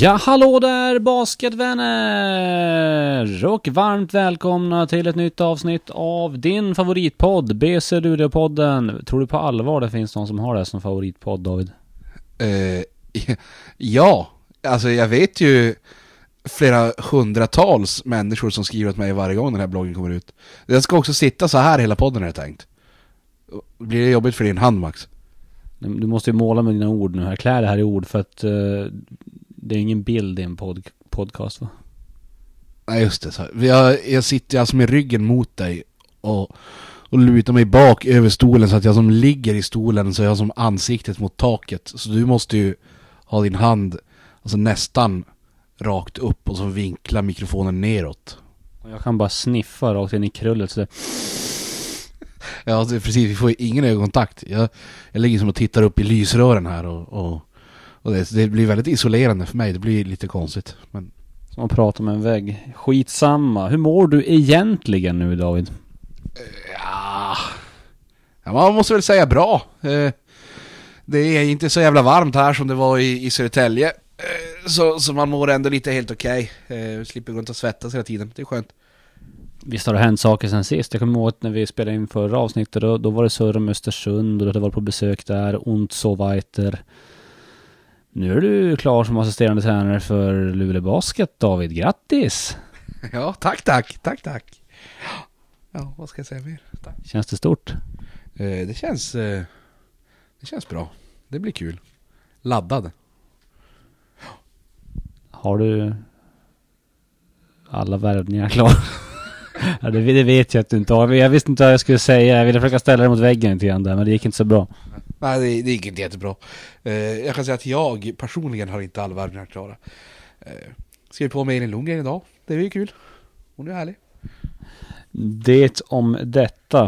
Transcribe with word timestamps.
Ja, 0.00 0.18
hallå 0.22 0.58
där 0.58 0.98
basketvänner! 0.98 3.46
Och 3.46 3.68
varmt 3.68 4.14
välkomna 4.14 4.86
till 4.86 5.06
ett 5.06 5.16
nytt 5.16 5.40
avsnitt 5.40 5.90
av 5.90 6.38
din 6.38 6.74
favoritpodd, 6.74 7.56
BC 7.56 8.00
Luleå-podden. 8.00 9.04
Tror 9.04 9.20
du 9.20 9.26
på 9.26 9.38
allvar 9.38 9.80
det 9.80 9.90
finns 9.90 10.16
någon 10.16 10.26
som 10.26 10.38
har 10.38 10.54
det 10.54 10.64
som 10.64 10.80
favoritpodd, 10.80 11.40
David? 11.40 11.70
Eh, 12.38 12.82
ja, 13.76 14.30
alltså 14.62 14.90
jag 14.90 15.08
vet 15.08 15.40
ju 15.40 15.74
flera 16.44 16.92
hundratals 16.98 18.04
människor 18.04 18.50
som 18.50 18.64
skriver 18.64 18.90
åt 18.90 18.96
mig 18.96 19.12
varje 19.12 19.36
gång 19.36 19.52
den 19.52 19.60
här 19.60 19.66
bloggen 19.66 19.94
kommer 19.94 20.10
ut. 20.10 20.34
Den 20.66 20.82
ska 20.82 20.98
också 20.98 21.14
sitta 21.14 21.48
så 21.48 21.58
här 21.58 21.78
hela 21.78 21.96
podden 21.96 22.22
är 22.22 22.26
det 22.26 22.32
tänkt. 22.32 22.66
Blir 23.78 24.00
det 24.00 24.10
jobbigt 24.10 24.34
för 24.34 24.44
din 24.44 24.58
hand 24.58 24.80
Max? 24.80 25.08
Du 25.78 26.06
måste 26.06 26.30
ju 26.30 26.36
måla 26.36 26.62
med 26.62 26.74
dina 26.74 26.88
ord 26.88 27.16
nu 27.16 27.24
här. 27.24 27.36
Klä 27.36 27.60
det 27.60 27.66
här 27.66 27.78
i 27.78 27.82
ord 27.82 28.06
för 28.06 28.18
att 28.18 28.44
uh, 28.44 28.86
det 29.68 29.74
är 29.74 29.78
ingen 29.78 30.02
bild 30.02 30.38
i 30.38 30.42
en 30.42 30.56
pod 30.56 30.86
podcast 31.10 31.60
va? 31.60 31.68
Nej 32.86 33.02
just 33.02 33.22
det, 33.22 33.32
så. 33.32 33.42
Jag, 33.60 34.08
jag 34.08 34.24
sitter 34.24 34.60
alltså 34.60 34.76
med 34.76 34.90
ryggen 34.90 35.24
mot 35.24 35.56
dig 35.56 35.82
och, 36.20 36.50
och 37.08 37.18
lutar 37.18 37.52
mig 37.52 37.64
bak 37.64 38.04
över 38.04 38.28
stolen 38.28 38.68
så 38.68 38.76
att 38.76 38.84
jag 38.84 38.94
som 38.94 39.10
ligger 39.10 39.54
i 39.54 39.62
stolen 39.62 40.14
så 40.14 40.22
jag 40.22 40.30
har 40.30 40.36
som 40.36 40.52
ansiktet 40.56 41.18
mot 41.18 41.36
taket. 41.36 41.92
Så 41.94 42.08
du 42.08 42.26
måste 42.26 42.56
ju 42.56 42.74
ha 43.24 43.42
din 43.42 43.54
hand 43.54 43.96
alltså 44.42 44.56
nästan 44.56 45.24
rakt 45.78 46.18
upp 46.18 46.48
och 46.50 46.56
så 46.56 46.64
vinkla 46.64 47.22
mikrofonen 47.22 47.80
neråt. 47.80 48.38
Jag 48.90 49.00
kan 49.00 49.18
bara 49.18 49.28
sniffa 49.28 49.94
rakt 49.94 50.12
in 50.12 50.24
i 50.24 50.30
krullet 50.30 50.70
så 50.70 50.80
det... 50.80 50.86
Ja, 52.64 52.86
precis. 52.90 53.16
Vi 53.16 53.34
får 53.34 53.54
ingen 53.58 53.84
ögonkontakt. 53.84 54.44
Jag, 54.46 54.68
jag 55.12 55.20
ligger 55.20 55.38
som 55.38 55.48
och 55.48 55.54
tittar 55.54 55.82
upp 55.82 56.00
i 56.00 56.04
lysrören 56.04 56.66
här 56.66 56.86
och, 56.86 57.08
och, 57.08 57.42
och 58.08 58.14
det, 58.14 58.30
det, 58.30 58.48
blir 58.48 58.66
väldigt 58.66 58.86
isolerande 58.86 59.46
för 59.46 59.56
mig. 59.56 59.72
Det 59.72 59.78
blir 59.78 60.04
lite 60.04 60.26
konstigt. 60.26 60.76
Men... 60.90 61.10
Som 61.50 61.64
att 61.64 61.70
prata 61.70 62.02
med 62.02 62.14
en 62.14 62.22
vägg. 62.22 62.72
Skitsamma. 62.76 63.68
Hur 63.68 63.76
mår 63.76 64.06
du 64.06 64.24
egentligen 64.26 65.18
nu 65.18 65.36
David? 65.36 65.70
Ja, 68.44 68.52
man 68.52 68.74
måste 68.74 68.92
väl 68.92 69.02
säga 69.02 69.26
bra. 69.26 69.62
Eh, 69.80 70.12
det 71.04 71.18
är 71.18 71.44
inte 71.44 71.70
så 71.70 71.80
jävla 71.80 72.02
varmt 72.02 72.34
här 72.34 72.52
som 72.52 72.68
det 72.68 72.74
var 72.74 72.98
i, 72.98 73.26
i 73.26 73.30
Södertälje. 73.30 73.86
Eh, 73.86 74.68
så, 74.68 75.00
så 75.00 75.12
man 75.12 75.28
mår 75.28 75.50
ändå 75.50 75.68
lite 75.68 75.90
helt 75.90 76.10
okej. 76.10 76.50
Okay. 76.64 77.04
Slipper 77.04 77.32
gå 77.32 77.38
runt 77.38 77.50
och 77.50 77.56
svettas 77.56 77.94
hela 77.94 78.04
tiden. 78.04 78.32
Det 78.36 78.42
är 78.42 78.46
skönt. 78.46 78.68
Visst 79.62 79.86
har 79.86 79.94
det 79.94 80.00
hänt 80.00 80.20
saker 80.20 80.48
sen 80.48 80.64
sist. 80.64 80.94
Jag 80.94 81.00
kommer 81.00 81.18
ihåg 81.18 81.32
när 81.40 81.50
vi 81.50 81.66
spelade 81.66 81.96
in 81.96 82.08
förra 82.08 82.38
avsnittet 82.38 82.82
då, 82.82 82.98
då 82.98 83.10
var 83.10 83.22
det 83.22 83.30
surr 83.30 83.56
om 83.56 83.68
Östersund 83.68 84.42
och 84.42 84.52
det 84.52 84.60
var 84.60 84.70
på 84.70 84.80
besök 84.80 85.26
där, 85.26 85.68
und 85.68 85.92
so 85.92 86.14
weiter. 86.14 86.82
Nu 88.18 88.36
är 88.36 88.40
du 88.40 88.76
klar 88.76 89.04
som 89.04 89.16
assisterande 89.16 89.62
tränare 89.62 90.00
för 90.00 90.52
Luleå 90.54 90.82
Basket, 90.82 91.40
David. 91.40 91.74
Grattis! 91.74 92.56
Ja, 93.12 93.32
tack, 93.32 93.62
tack, 93.62 93.98
tack, 94.02 94.22
tack. 94.22 94.62
Ja, 95.70 95.94
vad 95.96 96.08
ska 96.08 96.20
jag 96.20 96.26
säga 96.26 96.42
mer? 96.42 96.62
Tack. 96.82 96.94
Känns 97.04 97.26
det 97.26 97.36
stort? 97.36 97.74
Eh, 98.34 98.66
det 98.66 98.76
känns... 98.76 99.14
Eh, 99.14 99.42
det 100.40 100.46
känns 100.46 100.68
bra. 100.68 100.90
Det 101.28 101.38
blir 101.38 101.52
kul. 101.52 101.80
Laddad. 102.42 102.90
Har 105.30 105.58
du 105.58 105.94
alla 107.70 107.96
värvningar 107.96 108.48
klara? 108.48 108.70
ja, 109.80 109.90
det, 109.90 110.00
det, 110.00 110.22
vet 110.22 110.54
jag 110.54 110.60
att 110.60 110.70
du 110.70 110.76
inte 110.76 110.94
har. 110.94 111.08
Jag 111.08 111.30
visste 111.30 111.50
inte 111.50 111.62
vad 111.62 111.72
jag 111.72 111.80
skulle 111.80 111.98
säga. 111.98 112.38
Jag 112.38 112.44
ville 112.44 112.60
försöka 112.60 112.78
ställa 112.78 113.02
det 113.02 113.08
mot 113.08 113.18
väggen 113.18 113.52
lite 113.52 113.66
grann 113.66 113.82
där, 113.82 113.96
men 113.96 114.04
det 114.04 114.10
gick 114.10 114.24
inte 114.24 114.36
så 114.36 114.44
bra. 114.44 114.66
Nej, 115.18 115.40
det, 115.40 115.62
det 115.62 115.70
gick 115.70 115.86
inte 115.86 116.00
jättebra. 116.00 116.34
Uh, 116.86 116.92
jag 116.94 117.34
kan 117.34 117.44
säga 117.44 117.54
att 117.54 117.66
jag 117.66 118.12
personligen 118.18 118.68
har 118.68 118.80
inte 118.80 119.02
alla 119.02 119.14
värvningar 119.14 119.46
klara. 119.46 119.76
Uh, 120.46 120.72
skrev 121.10 121.28
på 121.28 121.44
med 121.44 121.56
Elin 121.56 121.70
Lundgren 121.70 122.00
idag. 122.00 122.22
Det 122.46 122.54
är 122.54 122.58
ju 122.58 122.70
kul. 122.70 122.92
Hon 123.56 123.68
är 123.68 123.72
härlig. 123.72 123.94
Det 125.44 125.80
om 125.88 126.18
detta. 126.22 126.84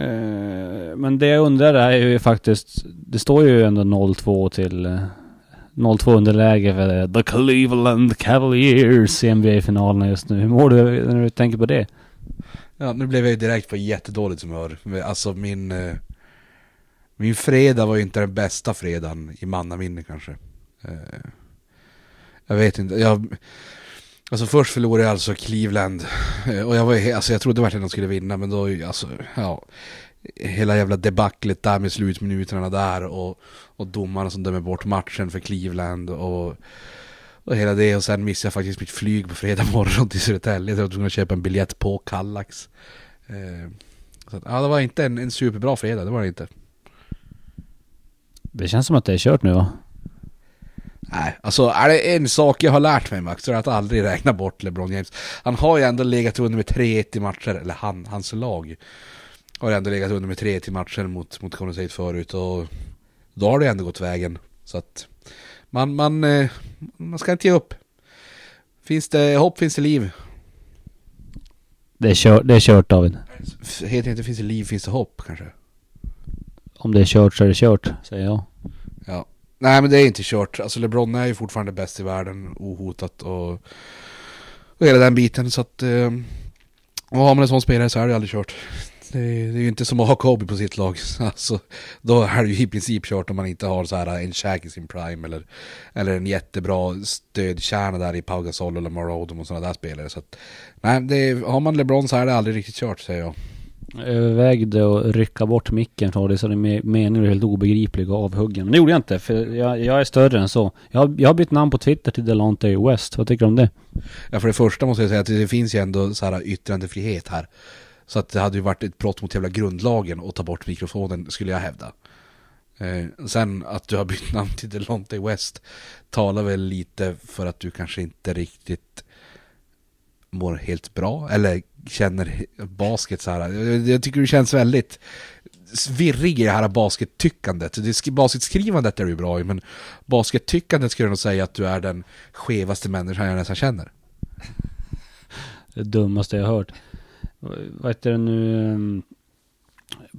Uh, 0.00 0.96
men 0.96 1.18
det 1.18 1.26
jag 1.26 1.46
undrar 1.46 1.74
är 1.74 1.96
ju 1.96 2.18
faktiskt, 2.18 2.84
det 2.84 3.18
står 3.18 3.44
ju 3.44 3.62
ändå 3.62 3.82
0-2 3.82 4.50
till 4.50 5.00
0-2 5.74 6.16
underläge 6.16 6.74
för 6.74 7.14
The 7.14 7.22
Cleveland 7.22 8.18
Cavaliers 8.18 9.24
i 9.24 9.34
NBA-finalerna 9.34 10.08
just 10.08 10.28
nu. 10.28 10.40
Hur 10.40 10.48
mår 10.48 10.70
du 10.70 11.06
när 11.06 11.22
du 11.22 11.30
tänker 11.30 11.58
på 11.58 11.66
det? 11.66 11.86
Ja, 12.76 12.92
nu 12.92 13.06
blev 13.06 13.22
jag 13.24 13.30
ju 13.30 13.36
direkt 13.36 13.68
på 13.68 13.76
jättedåligt 13.76 14.42
humör. 14.42 14.76
Alltså 15.04 15.32
min... 15.32 15.72
Min 17.20 17.34
fredag 17.34 17.86
var 17.86 17.96
ju 17.96 18.02
inte 18.02 18.20
den 18.20 18.34
bästa 18.34 18.74
fredagen 18.74 19.36
i 19.40 19.46
mannaminne 19.46 20.02
kanske. 20.02 20.36
Eh, 20.82 21.20
jag 22.46 22.56
vet 22.56 22.78
inte, 22.78 22.94
jag... 22.94 23.36
Alltså 24.30 24.46
först 24.46 24.72
förlorade 24.72 25.02
jag 25.02 25.10
alltså 25.10 25.34
Cleveland. 25.34 26.04
Eh, 26.46 26.68
och 26.68 26.76
jag 26.76 26.86
var 26.86 27.12
alltså 27.14 27.32
jag 27.32 27.40
trodde 27.40 27.62
verkligen 27.62 27.84
att 27.84 27.90
de 27.90 27.92
skulle 27.92 28.06
vinna 28.06 28.36
men 28.36 28.50
då, 28.50 28.86
alltså, 28.86 29.08
ja 29.34 29.64
hela 30.34 30.76
jävla 30.76 30.96
debaclet 30.96 31.62
där 31.62 31.78
med 31.78 31.92
slutminuterna 31.92 32.70
där 32.70 33.04
och, 33.04 33.40
och 33.76 33.86
domarna 33.86 34.30
som 34.30 34.42
dömer 34.42 34.60
bort 34.60 34.84
matchen 34.84 35.30
för 35.30 35.40
Cleveland 35.40 36.10
och, 36.10 36.56
och 37.44 37.56
hela 37.56 37.74
det 37.74 37.96
och 37.96 38.04
sen 38.04 38.24
missade 38.24 38.46
jag 38.46 38.54
faktiskt 38.54 38.80
mitt 38.80 38.90
flyg 38.90 39.28
på 39.28 39.34
fredag 39.34 39.64
morgon 39.72 40.08
till 40.08 40.20
Södertälje 40.20 40.74
jag 40.74 40.82
var 40.82 40.88
tvungen 40.88 41.06
att 41.06 41.12
köpa 41.12 41.34
en 41.34 41.42
biljett 41.42 41.78
på 41.78 41.98
Kallax. 41.98 42.68
Eh, 43.26 43.70
så 44.30 44.40
ja, 44.44 44.62
det 44.62 44.68
var 44.68 44.80
inte 44.80 45.04
en, 45.04 45.18
en 45.18 45.30
superbra 45.30 45.76
fredag, 45.76 46.04
det 46.04 46.10
var 46.10 46.22
det 46.22 46.28
inte. 46.28 46.46
Det 48.52 48.68
känns 48.68 48.86
som 48.86 48.96
att 48.96 49.04
det 49.04 49.12
är 49.12 49.18
kört 49.18 49.42
nu 49.42 49.52
va? 49.52 49.72
Nej, 51.00 51.38
alltså 51.42 51.68
är 51.68 51.88
det 51.88 52.16
en 52.16 52.28
sak 52.28 52.62
jag 52.62 52.72
har 52.72 52.80
lärt 52.80 53.10
mig 53.10 53.20
Max 53.20 53.42
så 53.44 53.50
är 53.50 53.52
det 53.52 53.58
att 53.58 53.68
aldrig 53.68 54.02
räkna 54.02 54.32
bort 54.32 54.62
LeBron 54.62 54.92
James. 54.92 55.12
Han 55.42 55.54
har 55.54 55.78
ju 55.78 55.84
ändå 55.84 56.02
legat 56.02 56.38
under 56.38 56.56
med 56.56 56.66
3-1 56.66 57.16
i 57.16 57.20
matcher, 57.20 57.54
eller 57.54 57.74
han, 57.74 58.06
hans 58.06 58.32
lag 58.32 58.76
har 59.58 59.72
ändå 59.72 59.90
legat 59.90 60.10
under 60.10 60.28
med 60.28 60.38
tre 60.38 60.60
till 60.60 60.72
matcher 60.72 61.06
mot, 61.06 61.42
mot 61.42 61.54
Golden 61.54 61.74
State 61.74 61.88
förut 61.88 62.34
och 62.34 62.66
då 63.34 63.50
har 63.50 63.58
det 63.58 63.68
ändå 63.68 63.84
gått 63.84 64.00
vägen. 64.00 64.38
Så 64.64 64.78
att 64.78 65.06
man, 65.70 65.94
man, 65.94 66.24
eh, 66.24 66.50
man 66.96 67.18
ska 67.18 67.32
inte 67.32 67.48
ge 67.48 67.54
upp. 67.54 67.74
Finns 68.84 69.08
det 69.08 69.36
hopp 69.36 69.58
finns 69.58 69.74
det 69.74 69.82
liv. 69.82 70.10
Det 71.98 72.10
är 72.10 72.14
kört, 72.14 72.42
det 72.44 72.54
är 72.54 72.60
kört 72.60 72.88
David. 72.88 73.18
Heter 73.84 74.10
inte 74.10 74.24
finns 74.24 74.38
det 74.38 74.44
liv 74.44 74.64
finns 74.64 74.84
det 74.84 74.90
hopp 74.90 75.22
kanske? 75.26 75.44
Om 76.82 76.94
det 76.94 77.00
är 77.00 77.04
kört 77.04 77.34
så 77.34 77.44
är 77.44 77.48
det 77.48 77.54
kört, 77.54 77.92
säger 78.02 78.24
jag. 78.24 78.44
Ja. 79.06 79.26
Nej 79.58 79.82
men 79.82 79.90
det 79.90 79.98
är 79.98 80.06
inte 80.06 80.22
kört. 80.24 80.60
Alltså 80.60 80.80
LeBron 80.80 81.14
är 81.14 81.26
ju 81.26 81.34
fortfarande 81.34 81.72
bäst 81.72 82.00
i 82.00 82.02
världen, 82.02 82.54
ohotat 82.56 83.22
och, 83.22 83.52
och 84.78 84.86
hela 84.86 84.98
den 84.98 85.14
biten. 85.14 85.50
Så 85.50 85.60
att... 85.60 85.82
Eh, 85.82 86.10
och 87.10 87.18
har 87.18 87.34
man 87.34 87.42
en 87.42 87.48
sån 87.48 87.60
spelare 87.60 87.90
så 87.90 87.98
är 87.98 88.08
det 88.08 88.14
aldrig 88.14 88.30
kört. 88.30 88.54
Det 89.12 89.18
är, 89.18 89.52
det 89.52 89.58
är 89.58 89.62
ju 89.62 89.68
inte 89.68 89.84
som 89.84 90.00
att 90.00 90.08
ha 90.08 90.16
Kobe 90.16 90.46
på 90.46 90.56
sitt 90.56 90.76
lag. 90.76 90.96
Alltså, 91.20 91.58
då 92.02 92.22
är 92.22 92.42
det 92.42 92.48
ju 92.48 92.62
i 92.62 92.66
princip 92.66 93.04
kört 93.04 93.30
om 93.30 93.36
man 93.36 93.46
inte 93.46 93.66
har 93.66 93.84
så 93.84 93.96
här 93.96 94.06
en 94.06 94.32
Shaq 94.32 94.64
i 94.64 94.70
sin 94.70 94.88
prime 94.88 95.26
eller, 95.26 95.46
eller 95.92 96.16
en 96.16 96.26
jättebra 96.26 96.94
stödkärna 97.04 97.98
där 97.98 98.16
i 98.16 98.22
Pau 98.22 98.42
Gasol 98.42 98.76
eller 98.76 98.90
Marodom 98.90 99.40
och 99.40 99.46
sådana 99.46 99.66
där 99.66 99.74
spelare. 99.74 100.08
Så 100.08 100.18
att, 100.18 100.36
nej, 100.80 101.00
det, 101.00 101.46
har 101.46 101.60
man 101.60 101.76
LeBron 101.76 102.08
så 102.08 102.16
är 102.16 102.26
det 102.26 102.34
aldrig 102.34 102.56
riktigt 102.56 102.74
kört 102.74 103.00
säger 103.00 103.20
jag 103.20 103.34
övervägde 103.98 104.98
att 104.98 105.06
rycka 105.06 105.46
bort 105.46 105.70
micken 105.70 106.12
från 106.12 106.28
dig, 106.28 106.38
så 106.38 106.48
det 106.48 106.56
meningen 106.56 107.24
är 107.24 107.28
helt 107.28 107.44
obegriplig 107.44 108.10
och 108.10 108.24
avhuggen. 108.24 108.64
Men 108.64 108.72
det 108.72 108.78
gjorde 108.78 108.92
jag 108.92 108.98
inte 108.98 109.18
för 109.18 109.46
jag, 109.54 109.84
jag 109.84 110.00
är 110.00 110.04
större 110.04 110.40
än 110.40 110.48
så. 110.48 110.72
Jag, 110.90 111.20
jag 111.20 111.28
har 111.28 111.34
bytt 111.34 111.50
namn 111.50 111.70
på 111.70 111.78
Twitter 111.78 112.10
till 112.10 112.24
Delonte 112.24 112.76
West. 112.76 113.18
Vad 113.18 113.28
tycker 113.28 113.44
du 113.44 113.48
om 113.48 113.56
det? 113.56 113.70
Ja 114.30 114.40
för 114.40 114.46
det 114.48 114.52
första 114.52 114.86
måste 114.86 115.02
jag 115.02 115.08
säga 115.08 115.20
att 115.20 115.26
det 115.26 115.48
finns 115.48 115.74
ju 115.74 115.78
ändå 115.78 116.14
så 116.14 116.26
här 116.26 116.42
yttrandefrihet 116.42 117.28
här. 117.28 117.48
Så 118.06 118.18
att 118.18 118.28
det 118.28 118.40
hade 118.40 118.56
ju 118.56 118.62
varit 118.62 118.82
ett 118.82 118.98
brott 118.98 119.22
mot 119.22 119.34
jävla 119.34 119.48
grundlagen 119.48 120.20
att 120.20 120.34
ta 120.34 120.42
bort 120.42 120.66
mikrofonen 120.66 121.26
skulle 121.30 121.52
jag 121.52 121.58
hävda. 121.58 121.92
Eh, 122.78 123.26
sen 123.26 123.64
att 123.66 123.88
du 123.88 123.96
har 123.96 124.04
bytt 124.04 124.32
namn 124.32 124.50
till 124.56 124.68
Delonte 124.68 125.18
West 125.18 125.62
talar 126.10 126.42
väl 126.42 126.60
lite 126.60 127.16
för 127.24 127.46
att 127.46 127.60
du 127.60 127.70
kanske 127.70 128.02
inte 128.02 128.34
riktigt 128.34 129.04
mår 130.30 130.54
helt 130.54 130.94
bra 130.94 131.28
eller 131.30 131.62
känner 131.86 132.46
basket 132.58 133.20
så 133.20 133.30
här. 133.30 133.48
Jag, 133.48 133.88
jag 133.88 134.02
tycker 134.02 134.20
du 134.20 134.26
känns 134.26 134.54
väldigt 134.54 134.98
virrig 135.90 136.40
i 136.40 136.44
det 136.44 136.50
här 136.50 136.68
baskettyckandet. 136.68 137.78
basketskrivandet 138.12 139.00
är 139.00 139.04
du 139.04 139.16
bra 139.16 139.40
i, 139.40 139.44
men 139.44 139.60
baskettyckandet 140.06 140.92
skulle 140.92 141.04
jag 141.04 141.10
nog 141.10 141.18
säga 141.18 141.44
att 141.44 141.54
du 141.54 141.66
är 141.66 141.80
den 141.80 142.04
skevaste 142.32 142.88
människan 142.88 143.26
jag 143.26 143.36
nästan 143.36 143.56
känner. 143.56 143.92
Det 145.74 145.82
dummaste 145.82 146.36
jag 146.36 146.46
har 146.46 146.54
hört 146.54 146.72
vad 147.70 147.90
heter 147.90 148.10
det 148.10 148.18
nu, 148.18 148.64
ehm, 148.72 149.02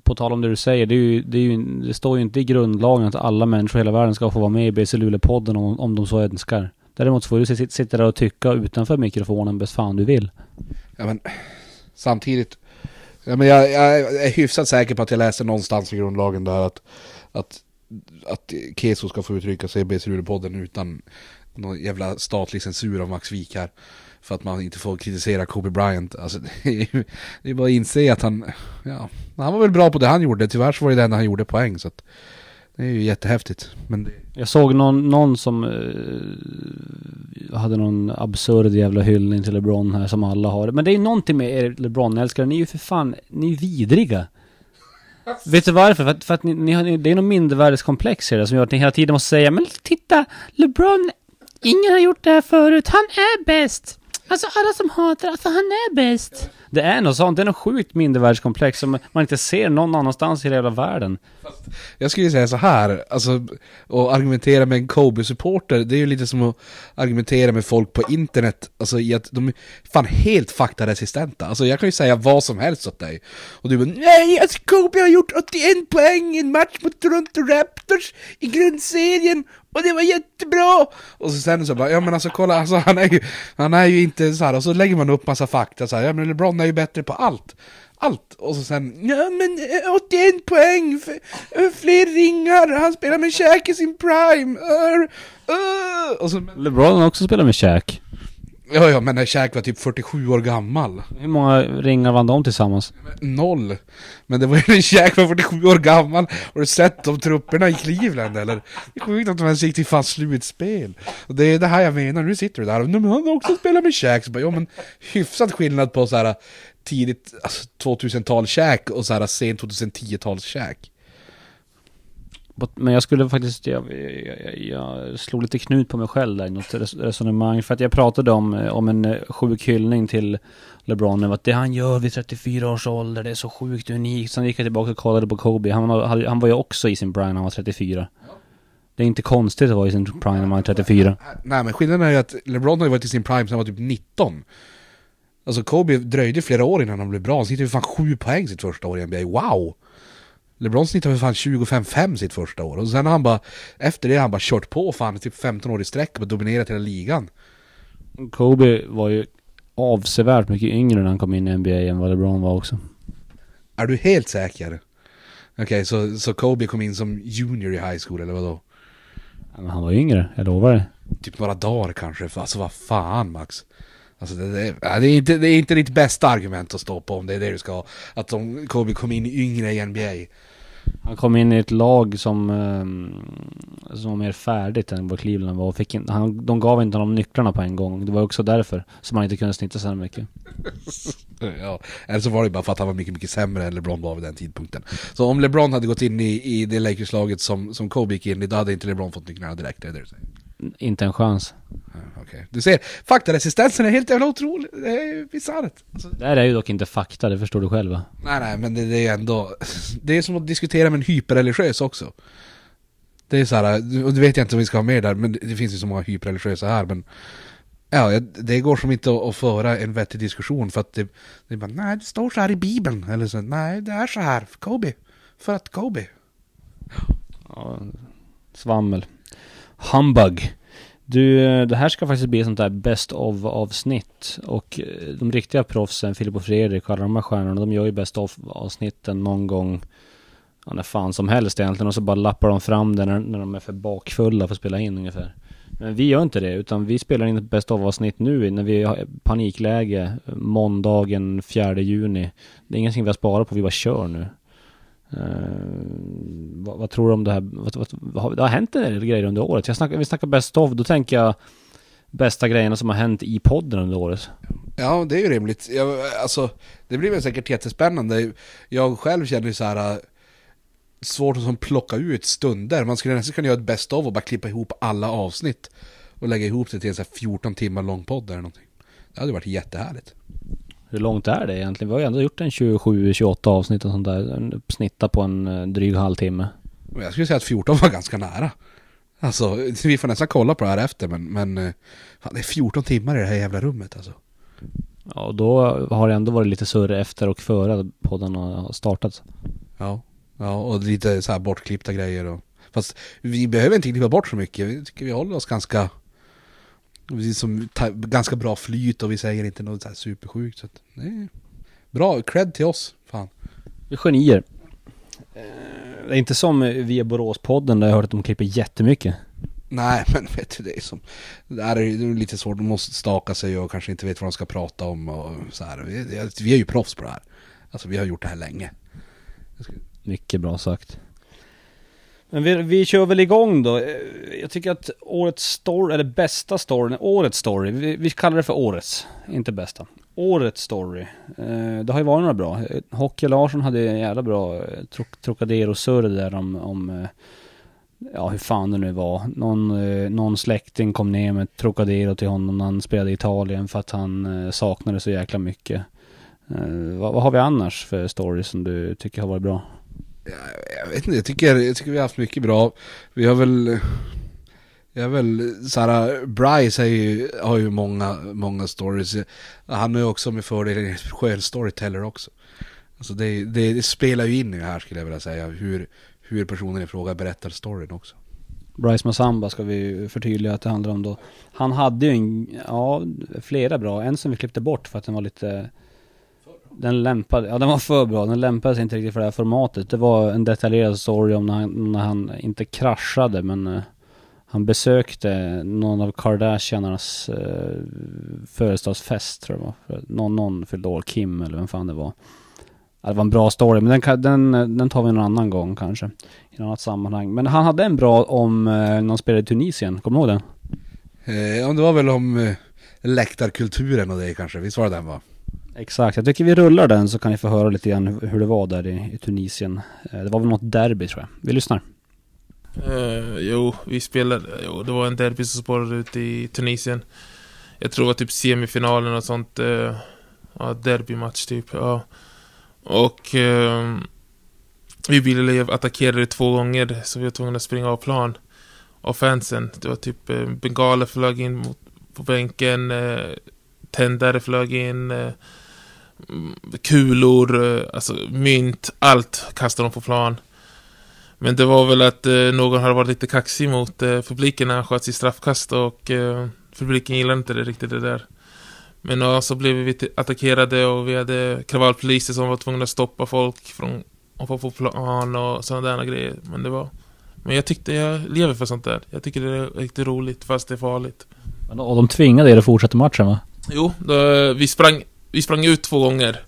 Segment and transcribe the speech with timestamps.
[0.03, 2.21] på tal om det du säger, det, är ju, det, är ju, det står ju
[2.21, 4.97] inte i grundlagen att alla människor i hela världen ska få vara med i BC
[4.97, 6.71] Luleå-podden om, om de så önskar.
[6.93, 10.31] Däremot får du sitta där och tycka utanför mikrofonen bäst fan du vill.
[10.97, 11.19] Ja men,
[11.95, 12.57] samtidigt,
[13.23, 16.65] ja, men jag, jag är hyfsat säker på att jag läste någonstans i grundlagen där
[16.65, 16.81] att,
[17.31, 17.59] att,
[18.27, 21.01] att Keso ska få uttrycka sig i BC-podden utan
[21.55, 23.69] någon jävla statlig censur av Max Wik här.
[24.21, 26.15] För att man inte får kritisera Kobe Bryant.
[26.15, 27.03] Alltså det är, ju-
[27.43, 28.51] det är bara att inse att han,
[28.85, 30.47] ja, han var väl bra på det han gjorde.
[30.47, 31.79] Tyvärr så var det det enda han gjorde poäng.
[31.79, 32.03] Så att
[32.75, 33.69] det är ju jättehäftigt.
[33.87, 39.95] Men det, Jag såg någon, någon som eh, hade någon absurd jävla hyllning till LeBron
[39.95, 40.71] här som alla har.
[40.71, 43.57] Men det är ju någonting med er LeBron-älskare, ni är ju för fan, ni är
[43.57, 44.27] vidriga.
[45.45, 46.03] Vet du varför?
[46.03, 48.63] För att, för att ni, ni har, det är någon mindervärdeskomplex i det som gör
[48.63, 50.25] att ni hela tiden måste säga Men titta!
[50.51, 51.11] LeBron,
[51.61, 54.00] ingen har gjort det här förut, han är bäst!
[54.31, 56.49] Alltså alla som hatar, alltså han är bäst!
[56.69, 60.45] Det är något sånt, det är något sjukt mindervärdeskomplex som man inte ser någon annanstans
[60.45, 61.17] i hela världen.
[61.97, 63.45] Jag skulle säga så här, alltså,
[63.87, 66.57] och argumentera med en Kobe-supporter, det är ju lite som att
[66.95, 69.53] argumentera med folk på internet, alltså i att de är
[69.93, 71.45] fan helt faktaresistenta.
[71.45, 73.21] Alltså jag kan ju säga vad som helst åt dig.
[73.61, 77.41] Och du bara nej, alltså Kobe har gjort 81 poäng i en match mot Toronto
[77.41, 80.85] Raptors i grundserien, och det var jättebra!
[81.17, 83.19] Och så sen så bara, ja men alltså kolla, alltså han är ju,
[83.55, 86.03] han är ju inte så här, och så lägger man upp massa fakta så här,
[86.03, 87.55] ja men LeBron är ju bättre på allt.
[87.97, 88.35] Allt!
[88.37, 91.01] Och så sen, ja men eh, 81 poäng,
[91.75, 95.01] fler ringar, han spelar med Shaq i sin prime, uh,
[95.55, 96.17] uh.
[96.19, 98.01] Och så, LeBron har också spelat med Shaq
[98.73, 101.01] ja ja men när Shaq var typ 47 år gammal.
[101.19, 102.93] Hur många ringar vann de tillsammans?
[103.21, 103.77] Noll.
[104.27, 106.27] Men det var ju när Shaq var 47 år gammal.
[106.53, 108.55] Har du sett de trupperna i Cleveland eller?
[108.93, 110.97] Det är sjukt att de ens gick till fan slutspel.
[111.27, 113.27] Och det är det här jag menar, nu sitter du där och "Nej, men han
[113.27, 114.25] har också spelat med Shaq.
[114.25, 114.67] Så bara, ja men
[115.13, 116.35] hyfsat skillnad på så här
[116.83, 120.77] tidigt alltså, 2000-tal Shaq och så här sent 2010-tals Shaq.
[122.75, 123.83] Men jag skulle faktiskt, jag,
[124.45, 127.63] jag, jag slog lite knut på mig själv där i något resonemang.
[127.63, 130.37] För att jag pratade om, eh, om en eh, sjuk hyllning till
[130.83, 131.23] LeBron.
[131.23, 134.31] Att det han gör vid 34 års ålder, det är så sjukt unikt.
[134.31, 135.71] Sen gick jag tillbaka och kollade på Kobe.
[135.71, 138.07] Han var, han var ju också i sin prime när han var 34.
[138.95, 141.09] Det är inte konstigt att vara i sin prime när man är 34.
[141.09, 143.47] Äh, äh, nej men skillnaden är ju att LeBron har ju varit i sin prime
[143.47, 144.43] sedan han var typ 19.
[145.45, 148.47] Alltså Kobe dröjde flera år innan han blev bra, han sitter ju fan 7 poäng
[148.47, 149.75] sitt första år i NBA, wow!
[150.61, 153.39] LeBron snittade för fan 25-5 sitt första år, och sen har han bara,
[153.77, 156.69] efter det har han bara kört på fan typ 15 år i sträck och dominerat
[156.69, 157.29] hela ligan.
[158.31, 159.25] Kobe var ju
[159.75, 162.77] avsevärt mycket yngre när han kom in i NBA än vad LeBron var också.
[163.75, 164.81] Är du helt säker?
[165.57, 168.61] Okej, så, så Kobe kom in som junior i high school eller vadå?
[169.55, 170.85] Ja, men han var yngre, jag lovar det.
[171.21, 173.65] Typ några dagar kanske, alltså vad fan Max?
[174.19, 177.15] Alltså det, det, det, är inte, det är inte ditt bästa argument att stå på
[177.15, 177.85] om det är det du ska ha.
[178.13, 178.33] Att
[178.67, 180.33] Kobe kom in yngre i NBA.
[181.03, 183.15] Han kom in i ett lag som, ehm,
[183.93, 186.97] som var mer färdigt än vad Cleveland var och fick in, han, de gav inte
[186.97, 188.05] honom nycklarna på en gång.
[188.05, 190.27] Det var också därför som han inte kunde snitta så här mycket.
[191.59, 194.01] Ja, eller så var det bara för att han var mycket, mycket sämre än LeBron
[194.01, 194.83] var vid den tidpunkten.
[195.13, 198.43] Så om LeBron hade gått in i, i det Lakers-laget som, som Kobe gick in
[198.43, 200.25] i, då hade inte LeBron fått nycklarna direkt, det är det du säger?
[200.77, 201.53] Inte en chans.
[201.69, 202.47] Ja, Okej.
[202.49, 205.73] Du ser, faktaresistensen är helt jävla otrolig, det är ju bisarrt.
[205.93, 208.01] Alltså, Det här är ju dock inte fakta, det förstår du själv va?
[208.23, 209.55] nej, nej, men det, det är ändå,
[210.01, 212.13] det är som att diskutera med en hyperreligiös också.
[213.27, 215.15] Det är så här, och det vet jag inte om vi ska ha med där,
[215.15, 217.03] men det, finns ju så många hyperreligiösa här, men
[217.93, 221.07] Ja, det går som inte att, föra en vettig diskussion för att det,
[221.47, 224.07] det är bara nej det står så här i bibeln eller så nej det är
[224.07, 224.93] så här för Kobe.
[225.37, 226.07] För att Kobe.
[227.49, 227.79] Ja,
[228.53, 229.05] svammel.
[229.77, 230.55] Humbug.
[231.11, 234.39] Du, eh, det här ska faktiskt bli ett sånt där best of avsnitt.
[234.47, 237.85] Och eh, de riktiga proffsen, Filip och Fredrik och alla de här stjärnorna, de gör
[237.85, 239.81] ju best of avsnitten någon gång,
[240.65, 241.87] ja, när fan som helst egentligen.
[241.87, 244.59] Och så bara lappar de fram det när, när de är för bakfulla för att
[244.59, 245.35] spela in ungefär.
[245.79, 248.63] Men vi gör inte det, utan vi spelar in ett best of avsnitt nu när
[248.63, 252.31] vi har panikläge, eh, måndagen 4 juni.
[252.67, 254.25] Det är ingenting vi har sparat på, vi bara kör nu.
[255.13, 255.23] Eh,
[256.55, 257.41] vad, vad tror du om det här?
[257.41, 259.67] Vad, vad, vad, det har hänt en del grejer under året.
[259.67, 261.35] Jag snackar, vi snackar best of, då tänker jag
[262.11, 264.29] bästa grejerna som har hänt i podden under året.
[264.75, 265.69] Ja det är ju rimligt.
[265.71, 266.49] Jag, alltså
[266.87, 268.31] det blir väl säkert jättespännande.
[268.69, 269.91] Jag själv känner ju så här.
[269.91, 269.97] Äh,
[271.01, 272.85] svårt att som plocka ut stunder.
[272.85, 275.69] Man skulle nästan kunna göra ett best of och bara klippa ihop alla avsnitt.
[276.19, 278.67] Och lägga ihop det till en så här 14 timmar lång podd eller någonting.
[279.13, 280.15] Det hade varit jättehärligt.
[280.91, 281.89] Hur långt är det egentligen?
[281.89, 284.35] Vi har ju ändå gjort en 27-28 avsnitt och sånt där.
[284.35, 286.47] En- Snitta på en eh, dryg halvtimme.
[286.95, 288.51] Jag skulle säga att 14 var ganska nära.
[289.19, 291.71] Alltså, vi får nästan kolla på det här efter men, men eh,
[292.31, 294.11] det är 14 timmar i det här jävla rummet alltså.
[295.15, 299.23] Ja, och då har det ändå varit lite surr efter och före podden har startat.
[299.77, 300.01] Ja,
[300.37, 302.39] ja och lite så här bortklippta grejer och...
[302.73, 305.89] Fast vi behöver inte klippa bort så mycket, vi tycker vi håller oss ganska...
[307.07, 310.81] Vi som, ganska bra flyt och vi säger inte något så här supersjukt så att,
[310.95, 311.27] är
[311.91, 313.29] Bra, cred till oss, fan.
[313.89, 314.43] Vi är genier.
[315.33, 315.43] Eh,
[316.07, 319.15] Det är inte som via Boråspodden där jag hört att de klipper jättemycket.
[319.69, 320.99] Nej, men vet du, det är som...
[321.47, 324.31] Det här är lite svårt, de måste staka sig och kanske inte vet vad de
[324.31, 325.83] ska prata om och så här.
[325.83, 327.23] Vi, vi är ju proffs på det här.
[327.71, 328.71] Alltså vi har gjort det här länge.
[330.03, 330.99] Mycket bra sagt.
[332.33, 333.81] Men vi, vi kör väl igång då.
[334.41, 338.53] Jag tycker att årets story, eller bästa storyn, årets story, vi, vi kallar det för
[338.53, 339.85] årets, inte bästa.
[340.15, 341.01] Årets story.
[341.37, 342.59] Eh, det har ju varit några bra.
[342.91, 347.07] Hockey Larsson hade en jävla bra eh, Tro- Trocadero-surr där om, om eh,
[348.13, 349.21] ja hur fan det nu var.
[349.35, 353.67] Någon, eh, någon släkting kom ner med Trocadero till honom när han spelade i Italien
[353.67, 355.81] för att han eh, saknade så jäkla mycket.
[356.49, 359.61] Eh, vad, vad har vi annars för stories som du tycker har varit bra?
[360.23, 362.71] Jag, vet inte, jag tycker, jag tycker vi har haft mycket bra.
[363.13, 363.79] Vi har väl...
[364.93, 369.15] Jag har väl, såhär, Bryce är ju, har ju många, många stories.
[369.65, 372.31] Han är ju också med fördel en skön storyteller också.
[372.97, 375.47] Alltså det, det, det spelar ju in i det här skulle jag vilja säga.
[375.47, 375.87] Hur,
[376.21, 378.15] hur personen i fråga berättar storyn också.
[378.75, 381.17] Bryce Massamba ska vi förtydliga att det handlar om då.
[381.53, 383.03] Han hade ju en, ja,
[383.41, 384.03] flera bra.
[384.03, 385.69] En som vi klippte bort för att den var lite...
[386.77, 388.25] Den lämpade, ja den var för bra.
[388.25, 389.89] Den lämpade sig inte riktigt för det här formatet.
[389.89, 393.81] Det var en detaljerad story om när han, när han inte kraschade men eh,
[394.45, 397.77] han besökte någon av Kardashianernas eh,
[398.47, 400.03] födelsedagsfest tror jag det var.
[400.07, 402.13] Någon, någon fyllde år, Kim eller vem fan det var.
[403.01, 405.75] Ja, det var en bra story, men den, den, den tar vi någon annan gång
[405.75, 406.05] kanske.
[406.05, 406.09] I
[406.57, 407.33] något annat sammanhang.
[407.33, 410.41] Men han hade en bra om eh, när han spelade i Tunisien, kommer du ihåg
[410.41, 410.41] den?
[411.35, 412.53] Eh, ja, det var väl om eh,
[413.01, 415.21] läktarkulturen och det kanske, visst var det den va?
[415.81, 418.45] Exakt, jag tycker vi rullar den så kan ni få höra lite grann hur- det
[418.45, 419.81] var där i, i Tunisien.
[420.11, 421.27] Eh, det var väl något derby tror jag.
[421.41, 421.81] Vi lyssnar.
[422.87, 427.03] Uh, jo, vi spelade, jo, det var en derby som spårade ut i Tunisien.
[427.79, 429.59] Jag tror det var typ semifinalen och sånt.
[429.59, 429.95] Uh,
[430.59, 432.01] ja, derbymatch typ, ja.
[432.83, 433.97] Och uh,
[435.09, 438.37] vi blev attackerade två gånger, så vi var tvungna att springa av plan.
[439.01, 439.69] Av fansen.
[439.81, 441.79] Det var typ uh, bengaler flög in mot,
[442.13, 443.33] på bänken, uh,
[443.91, 445.31] tändare flög in, uh,
[446.83, 450.35] kulor, uh, alltså mynt, allt kastade de på plan.
[451.43, 454.75] Men det var väl att eh, någon hade varit lite kaxig mot eh, publiken när
[454.75, 456.47] han sköt sitt straffkast och eh,
[456.79, 458.25] publiken gillade inte det riktigt det där.
[459.01, 463.25] Men ja, så blev vi attackerade och vi hade kravallpoliser som var tvungna att stoppa
[463.25, 464.03] folk från
[464.37, 466.35] att få på plan och sådana där grejer.
[466.43, 466.89] Men det var...
[467.35, 469.01] Men jag tyckte jag lever för sånt där.
[469.09, 471.25] Jag tycker det är riktigt roligt fast det är farligt.
[471.69, 473.39] Och de tvingade er att fortsätta matchen va?
[473.69, 476.39] Jo, då, vi, sprang, vi sprang ut två gånger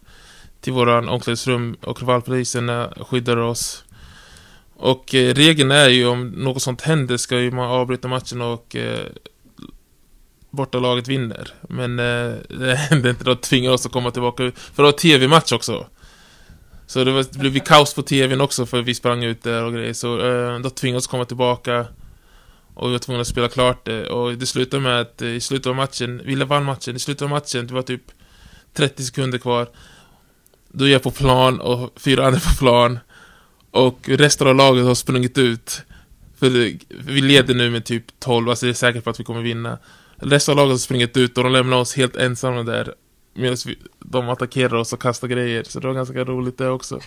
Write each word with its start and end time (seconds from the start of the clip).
till 0.61 0.73
våran 0.73 1.09
omklädningsrum 1.09 1.77
och 1.81 1.97
kravallpolisen 1.97 2.69
eh, 2.69 2.87
skyddade 2.99 3.41
oss. 3.41 3.83
Och 4.75 5.15
eh, 5.15 5.33
regeln 5.33 5.71
är 5.71 5.89
ju 5.89 6.07
om 6.07 6.27
något 6.27 6.61
sånt 6.61 6.81
händer 6.81 7.17
ska 7.17 7.39
ju 7.39 7.51
man 7.51 7.69
avbryta 7.69 8.07
matchen 8.07 8.41
och 8.41 8.75
eh, 8.75 9.07
bortalaget 10.49 11.07
vinner. 11.07 11.53
Men 11.61 11.99
eh, 11.99 12.33
det 12.49 12.75
hände 12.89 13.09
inte, 13.09 13.23
då 13.23 13.35
tvingade 13.35 13.73
oss 13.73 13.85
att 13.85 13.91
komma 13.91 14.11
tillbaka 14.11 14.43
ut. 14.43 14.59
För 14.59 14.83
det 14.83 14.87
var 14.87 14.97
tv-match 14.97 15.51
också. 15.51 15.87
Så 16.87 17.03
det, 17.03 17.11
var, 17.11 17.25
det 17.31 17.39
blev 17.39 17.59
kaos 17.59 17.93
på 17.93 18.01
tvn 18.01 18.41
också 18.41 18.65
för 18.65 18.81
vi 18.81 18.95
sprang 18.95 19.23
ut 19.23 19.43
där 19.43 19.63
och 19.63 19.73
grejer. 19.73 19.93
Så 19.93 20.19
eh, 20.19 20.59
då 20.59 20.69
tvingade 20.69 20.97
oss 20.97 21.07
komma 21.07 21.25
tillbaka. 21.25 21.85
Och 22.73 22.87
vi 22.87 22.91
var 22.91 22.99
tvungna 22.99 23.21
att 23.21 23.27
spela 23.27 23.49
klart 23.49 23.85
det. 23.85 24.07
Och 24.07 24.33
det 24.33 24.45
slutade 24.45 24.83
med 24.83 25.01
att 25.01 25.21
eh, 25.21 25.27
i 25.27 25.41
slutet 25.41 25.67
av 25.67 25.75
matchen, 25.75 26.21
vi 26.25 26.35
vann 26.35 26.65
matchen, 26.65 26.95
i 26.95 26.99
slutet 26.99 27.21
av 27.21 27.29
matchen, 27.29 27.67
det 27.67 27.73
var 27.73 27.81
typ 27.81 28.01
30 28.73 29.03
sekunder 29.03 29.37
kvar. 29.37 29.67
Då 30.67 30.85
är 30.85 30.89
jag 30.89 31.03
på 31.03 31.11
plan 31.11 31.59
och 31.59 31.99
fyra 31.99 32.27
andra 32.27 32.39
på 32.39 32.55
plan. 32.59 32.99
Och 33.71 34.09
resten 34.09 34.47
av 34.47 34.55
laget 34.55 34.85
har 34.85 34.95
sprungit 34.95 35.37
ut. 35.37 35.81
För 36.35 36.49
vi 36.89 37.21
leder 37.21 37.55
nu 37.55 37.69
med 37.69 37.85
typ 37.85 38.19
12, 38.19 38.49
alltså 38.49 38.65
det 38.65 38.71
är 38.71 38.73
säkert 38.73 39.03
på 39.03 39.09
att 39.09 39.19
vi 39.19 39.23
kommer 39.23 39.41
vinna. 39.41 39.77
Resten 40.15 40.51
av 40.51 40.57
laget 40.57 40.71
har 40.71 40.77
sprungit 40.77 41.17
ut 41.17 41.37
och 41.37 41.43
de 41.43 41.53
lämnar 41.53 41.77
oss 41.77 41.95
helt 41.95 42.15
ensamma 42.15 42.63
där. 42.63 42.93
Medan 43.33 43.57
vi, 43.65 43.77
de 43.99 44.29
attackerar 44.29 44.73
oss 44.73 44.93
och 44.93 45.01
kastar 45.01 45.27
grejer. 45.27 45.63
Så 45.63 45.79
det 45.79 45.87
var 45.87 45.93
ganska 45.93 46.23
roligt 46.23 46.57
det 46.57 46.69
också. 46.69 46.99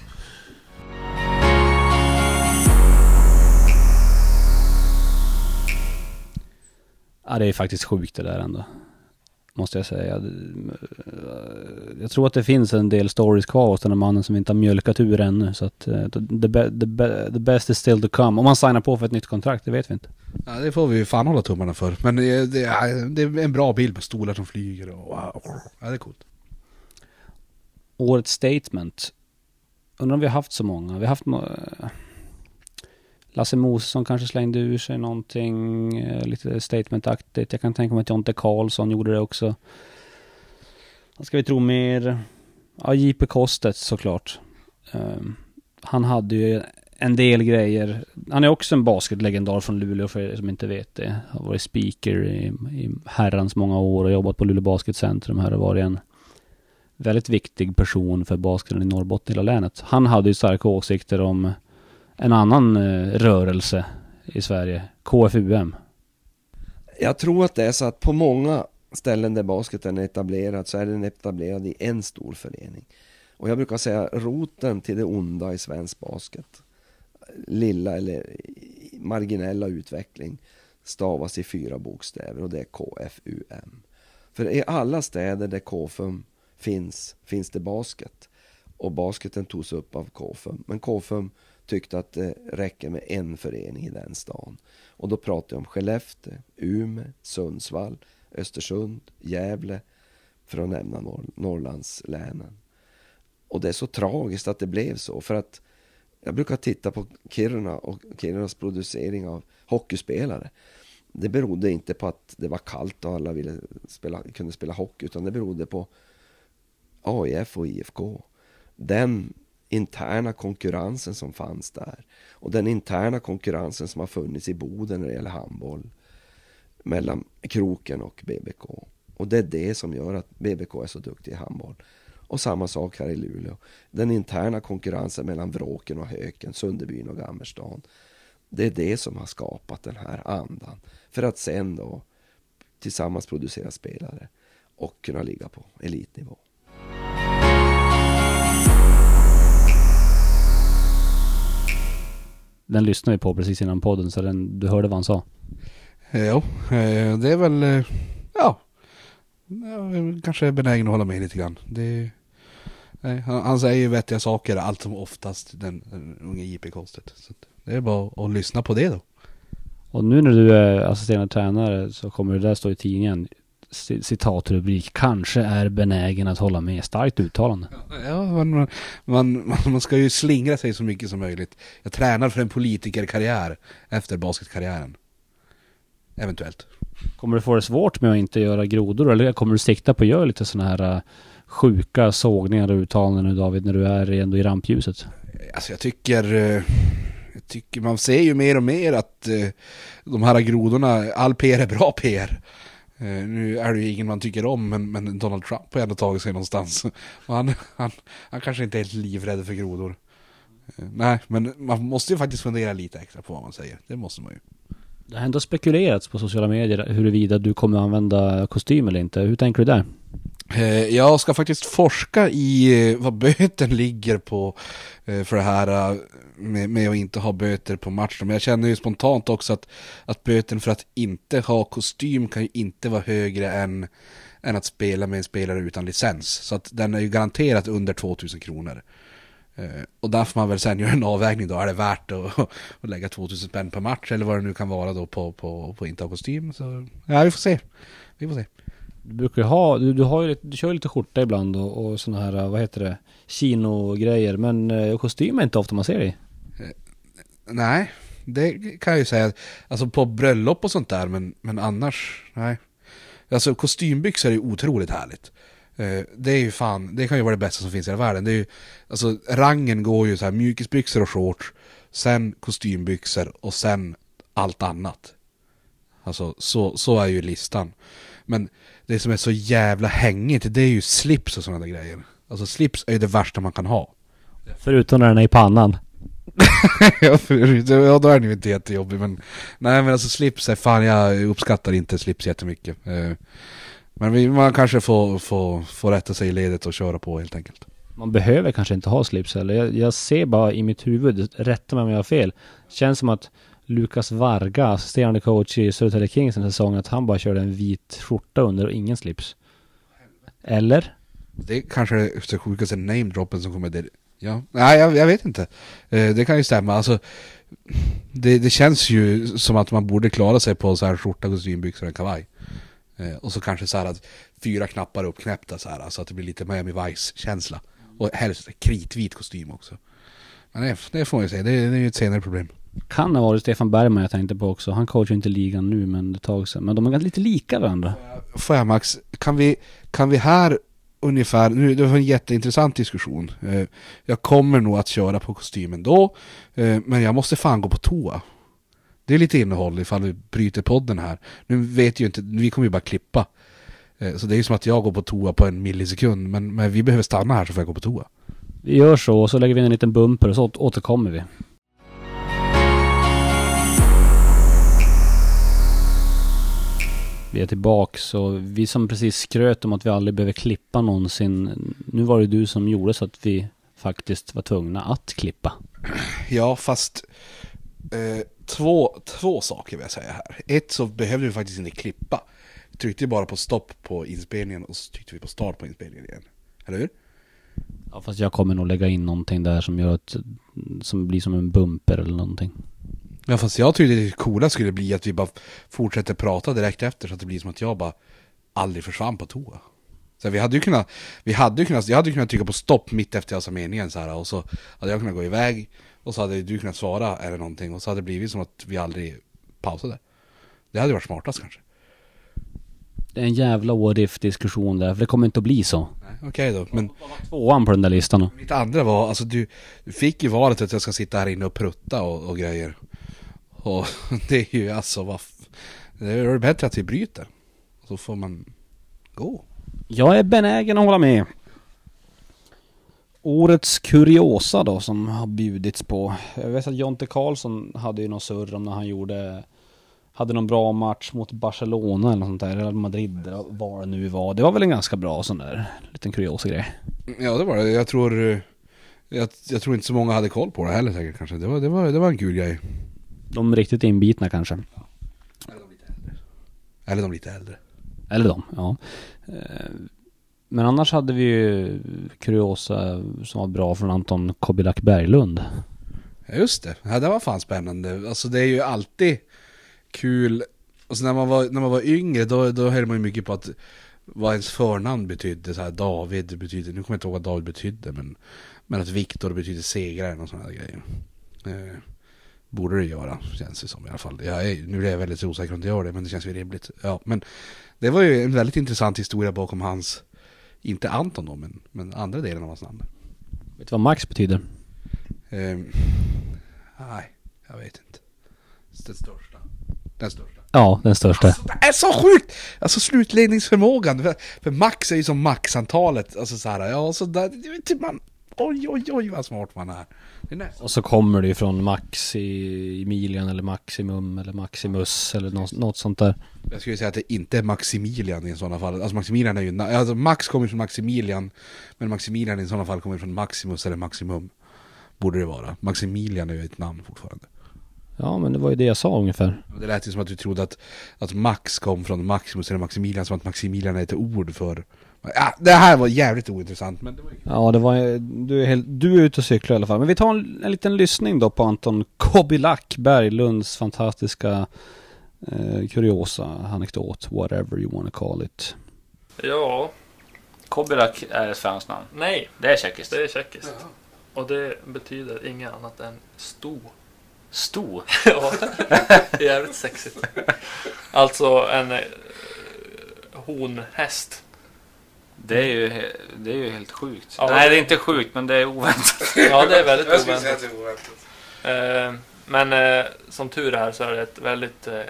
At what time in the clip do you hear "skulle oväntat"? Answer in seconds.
570.00-570.22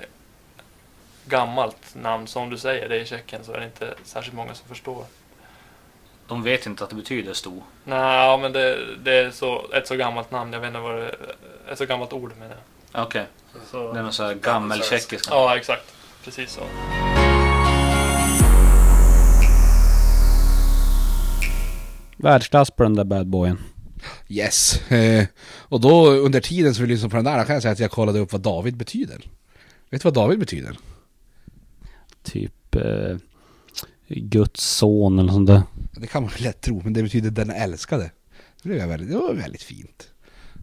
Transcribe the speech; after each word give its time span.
gammalt 1.25 1.95
namn. 1.95 2.27
Som 2.27 2.51
du 2.51 2.59
säger, 2.59 2.89
det 2.89 2.97
är 2.97 3.01
i 3.01 3.07
Tjeckien 3.07 3.45
så 3.45 3.53
är 3.53 3.59
det 3.59 3.65
inte 3.65 3.95
särskilt 4.05 4.35
många 4.37 4.55
som 4.55 4.69
förstår. 4.69 5.05
De 6.29 6.43
vet 6.43 6.67
inte 6.67 6.85
att 6.85 6.91
det 6.91 6.97
betyder 6.97 7.33
sto. 7.33 7.63
Nej, 7.85 8.39
men 8.39 8.53
det, 8.53 8.79
det 9.05 9.13
är 9.13 9.31
så, 9.31 9.73
ett 9.73 9.87
så 9.87 9.97
gammalt 9.97 10.31
namn. 10.31 10.53
Jag 10.53 10.61
vet 10.61 10.69
inte 10.69 10.81
vad 10.81 10.95
det 10.95 11.03
är. 11.03 11.15
Ett 11.73 11.79
så 11.79 11.87
gammalt 11.87 12.13
ord 12.13 12.33
menar 12.39 12.57
jag. 12.93 13.05
Okej, 13.07 13.27
Så, 13.71 13.93
det 13.93 13.99
är 13.99 14.03
någon 14.03 14.13
sån 14.13 14.27
här 14.27 14.35
gammeltjeckisk. 14.35 15.27
ja, 15.31 15.57
exakt. 15.57 15.95
Precis 16.25 16.51
så. 16.51 16.61
Världsklass 22.17 22.71
på 22.71 22.83
den 22.83 22.95
där 22.95 23.05
badboyen. 23.05 23.59
Yes. 24.29 24.91
Eh, 24.91 25.27
och 25.47 25.81
då 25.81 26.11
under 26.11 26.41
tiden 26.41 26.75
som 26.75 26.85
vi 26.85 26.91
lyssnade 26.91 27.11
på 27.11 27.17
den 27.17 27.25
där, 27.25 27.45
kan 27.45 27.55
jag 27.55 27.63
säga 27.63 27.73
att 27.73 27.79
jag 27.79 27.91
kollade 27.91 28.19
upp 28.19 28.33
vad 28.33 28.41
David 28.41 28.77
betyder. 28.77 29.17
Vet 29.91 30.03
du 30.03 30.07
vad 30.07 30.15
David 30.15 30.39
betyder? 30.39 30.77
Typ 32.23 32.75
eh, 32.75 33.17
Guds 34.09 34.77
son 34.77 35.19
eller 35.19 35.33
sånt 35.33 35.47
där. 35.47 35.63
Det 35.93 36.07
kan 36.07 36.23
man 36.23 36.31
väl 36.31 36.43
lätt 36.43 36.61
tro, 36.61 36.81
men 36.85 36.93
det 36.93 37.03
betyder 37.03 37.31
den 37.31 37.51
älskade. 37.51 38.11
Det, 38.63 38.69
blev 38.69 38.89
väldigt, 38.89 39.09
det 39.09 39.17
var 39.17 39.35
väldigt 39.35 39.63
fint. 39.63 40.11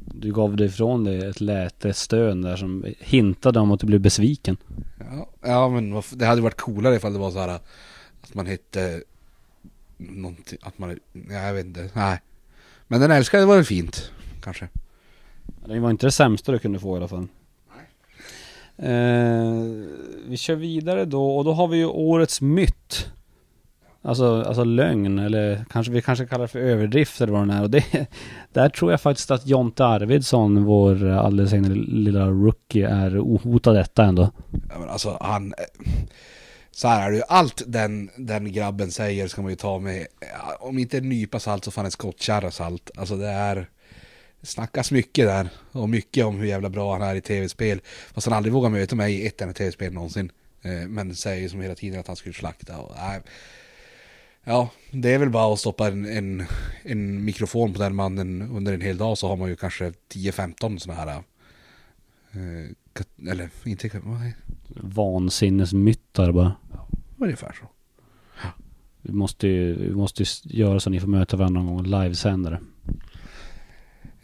Du 0.06 0.34
gav 0.34 0.56
dig 0.56 0.68
ifrån 0.68 1.04
dig 1.04 1.30
ett 1.30 1.42
läte 1.42 1.94
stön 1.94 2.42
där 2.42 2.56
som 2.56 2.86
hintade 3.00 3.60
om 3.60 3.72
att 3.72 3.80
du 3.80 3.88
blev 3.88 4.02
besviken. 4.02 4.58
Ja, 5.00 5.30
ja 5.42 5.70
men 5.70 6.02
det 6.14 6.26
hade 6.26 6.42
varit 6.42 6.58
coolare 6.58 6.96
ifall 6.96 7.14
det 7.14 7.20
var 7.20 7.32
så 7.32 7.40
här 7.40 7.48
att 7.48 8.34
man 8.34 8.46
hette 8.46 9.04
någonting, 9.98 10.58
att 10.62 10.80
man, 10.80 11.00
ja, 11.30 11.34
jag 11.34 11.54
vet 11.54 11.66
inte, 11.66 11.90
nej. 11.94 12.22
Men 12.88 13.02
den 13.02 13.12
älskade 13.12 13.46
var 13.46 13.56
väl 13.56 13.66
fint, 13.66 14.12
kanske. 14.44 14.68
Det 15.66 15.80
var 15.80 15.90
inte 15.90 16.08
det 16.08 16.12
sämsta 16.12 16.52
du 16.52 16.60
kunde 16.60 16.80
få 16.80 16.96
i 16.96 16.98
alla 16.98 17.08
fall. 17.08 17.28
Eh, 18.78 19.54
vi 20.28 20.38
kör 20.38 20.56
vidare 20.56 21.06
då 21.06 21.38
och 21.38 21.44
då 21.44 21.54
har 21.54 21.68
vi 21.68 21.78
ju 21.78 21.86
årets 21.86 22.42
myt. 22.42 23.12
Alltså, 24.06 24.42
alltså 24.42 24.64
lögn 24.64 25.20
eller 25.20 25.66
kanske 25.70 25.94
vi 25.94 26.02
kanske 26.02 26.26
kallar 26.26 26.42
det 26.42 26.48
för 26.48 26.60
överdrift 26.60 27.22
eller 27.22 27.34
vad 27.34 27.42
den 27.42 27.50
är. 27.50 27.62
Och 27.62 27.70
det, 27.70 27.86
där 28.54 28.70
tror 28.70 28.92
jag 28.92 29.02
faktiskt 29.02 29.32
att 29.32 29.48
Jonte 29.48 29.86
Arvidsson, 29.86 30.64
vår 30.64 31.08
eh, 31.08 31.18
alldeles 31.18 31.54
egna 31.54 31.70
lilla 31.70 32.28
rookie, 32.28 32.90
är 32.90 33.20
ohotad 33.20 33.76
detta 33.76 34.04
ändå. 34.04 34.32
Ja, 34.70 34.80
men 34.80 34.90
alltså 34.90 35.18
han... 35.22 35.54
Eh, 35.58 35.94
så 36.72 36.88
här 36.88 37.08
är 37.08 37.12
det 37.12 37.18
ju, 37.18 37.24
allt 37.28 37.64
den, 37.68 38.10
den 38.18 38.52
grabben 38.52 38.92
säger 38.92 39.28
ska 39.28 39.42
man 39.42 39.52
ju 39.52 39.56
ta 39.56 39.80
med, 39.80 40.02
eh, 40.02 40.08
om 40.60 40.80
inte 40.80 40.98
en 40.98 41.10
nypa 41.10 41.40
salt 41.40 41.66
så 41.66 41.72
fan 41.72 41.86
en 41.86 41.92
skottkärra 41.92 42.52
salt. 42.52 42.92
Alltså 42.98 43.16
det 43.16 43.30
är... 43.30 43.70
Det 44.42 44.48
snackas 44.48 44.92
mycket 44.92 45.28
där, 45.28 45.50
och 45.72 45.90
mycket 45.90 46.26
om 46.26 46.40
hur 46.40 46.48
jävla 46.48 46.70
bra 46.70 46.94
han 46.94 47.02
är 47.02 47.16
i 47.16 47.22
tv-spel. 47.22 47.82
Fast 48.14 48.28
han 48.28 48.38
aldrig 48.38 48.54
vågar 48.54 48.70
möta 48.70 48.96
mig 48.96 49.14
i 49.14 49.28
ett 49.28 49.42
enda 49.42 49.54
tv-spel 49.54 49.94
någonsin. 49.94 50.32
Men 50.88 51.16
säger 51.16 51.50
som 51.50 51.62
hela 51.62 51.76
tiden 51.76 52.00
att 52.00 52.08
han 52.08 52.16
skulle 52.16 52.34
slakta 52.34 52.78
och, 52.78 52.96
nej. 52.96 53.22
Ja, 54.44 54.70
det 54.92 55.14
är 55.14 55.20
väl 55.20 55.30
bara 55.30 55.54
att 55.54 55.60
stoppa 55.60 55.88
en, 55.88 56.06
en, 56.06 56.46
en 56.84 57.26
mikrofon 57.26 57.74
på 57.74 57.80
den 57.80 57.96
mannen 57.96 58.42
under 58.42 58.74
en 58.74 58.82
hel 58.82 58.98
dag 58.98 59.18
så 59.18 59.28
har 59.28 59.36
man 59.36 59.50
ju 59.50 59.56
kanske 59.56 59.94
10-15 60.14 60.78
sådana 60.78 61.02
här... 61.02 61.24
Eh, 62.32 63.32
eller 63.32 63.50
inte... 63.64 63.90
Vad 64.04 64.22
är 64.22 64.34
Vansinnesmyttar 64.68 66.32
bara. 66.32 66.56
Ungefär 67.18 67.56
så. 67.60 67.68
Vi 69.02 69.14
måste 69.14 69.48
ju, 69.48 69.88
vi 69.88 69.96
måste 69.96 70.24
ju 70.24 70.28
göra 70.44 70.80
så 70.80 70.90
att 70.90 70.92
ni 70.92 71.00
får 71.00 71.08
möta 71.08 71.38
varandra 71.38 71.62
någon 71.62 71.76
gång 71.76 71.80
och 71.80 72.02
livesända 72.02 72.50
det. 72.50 72.60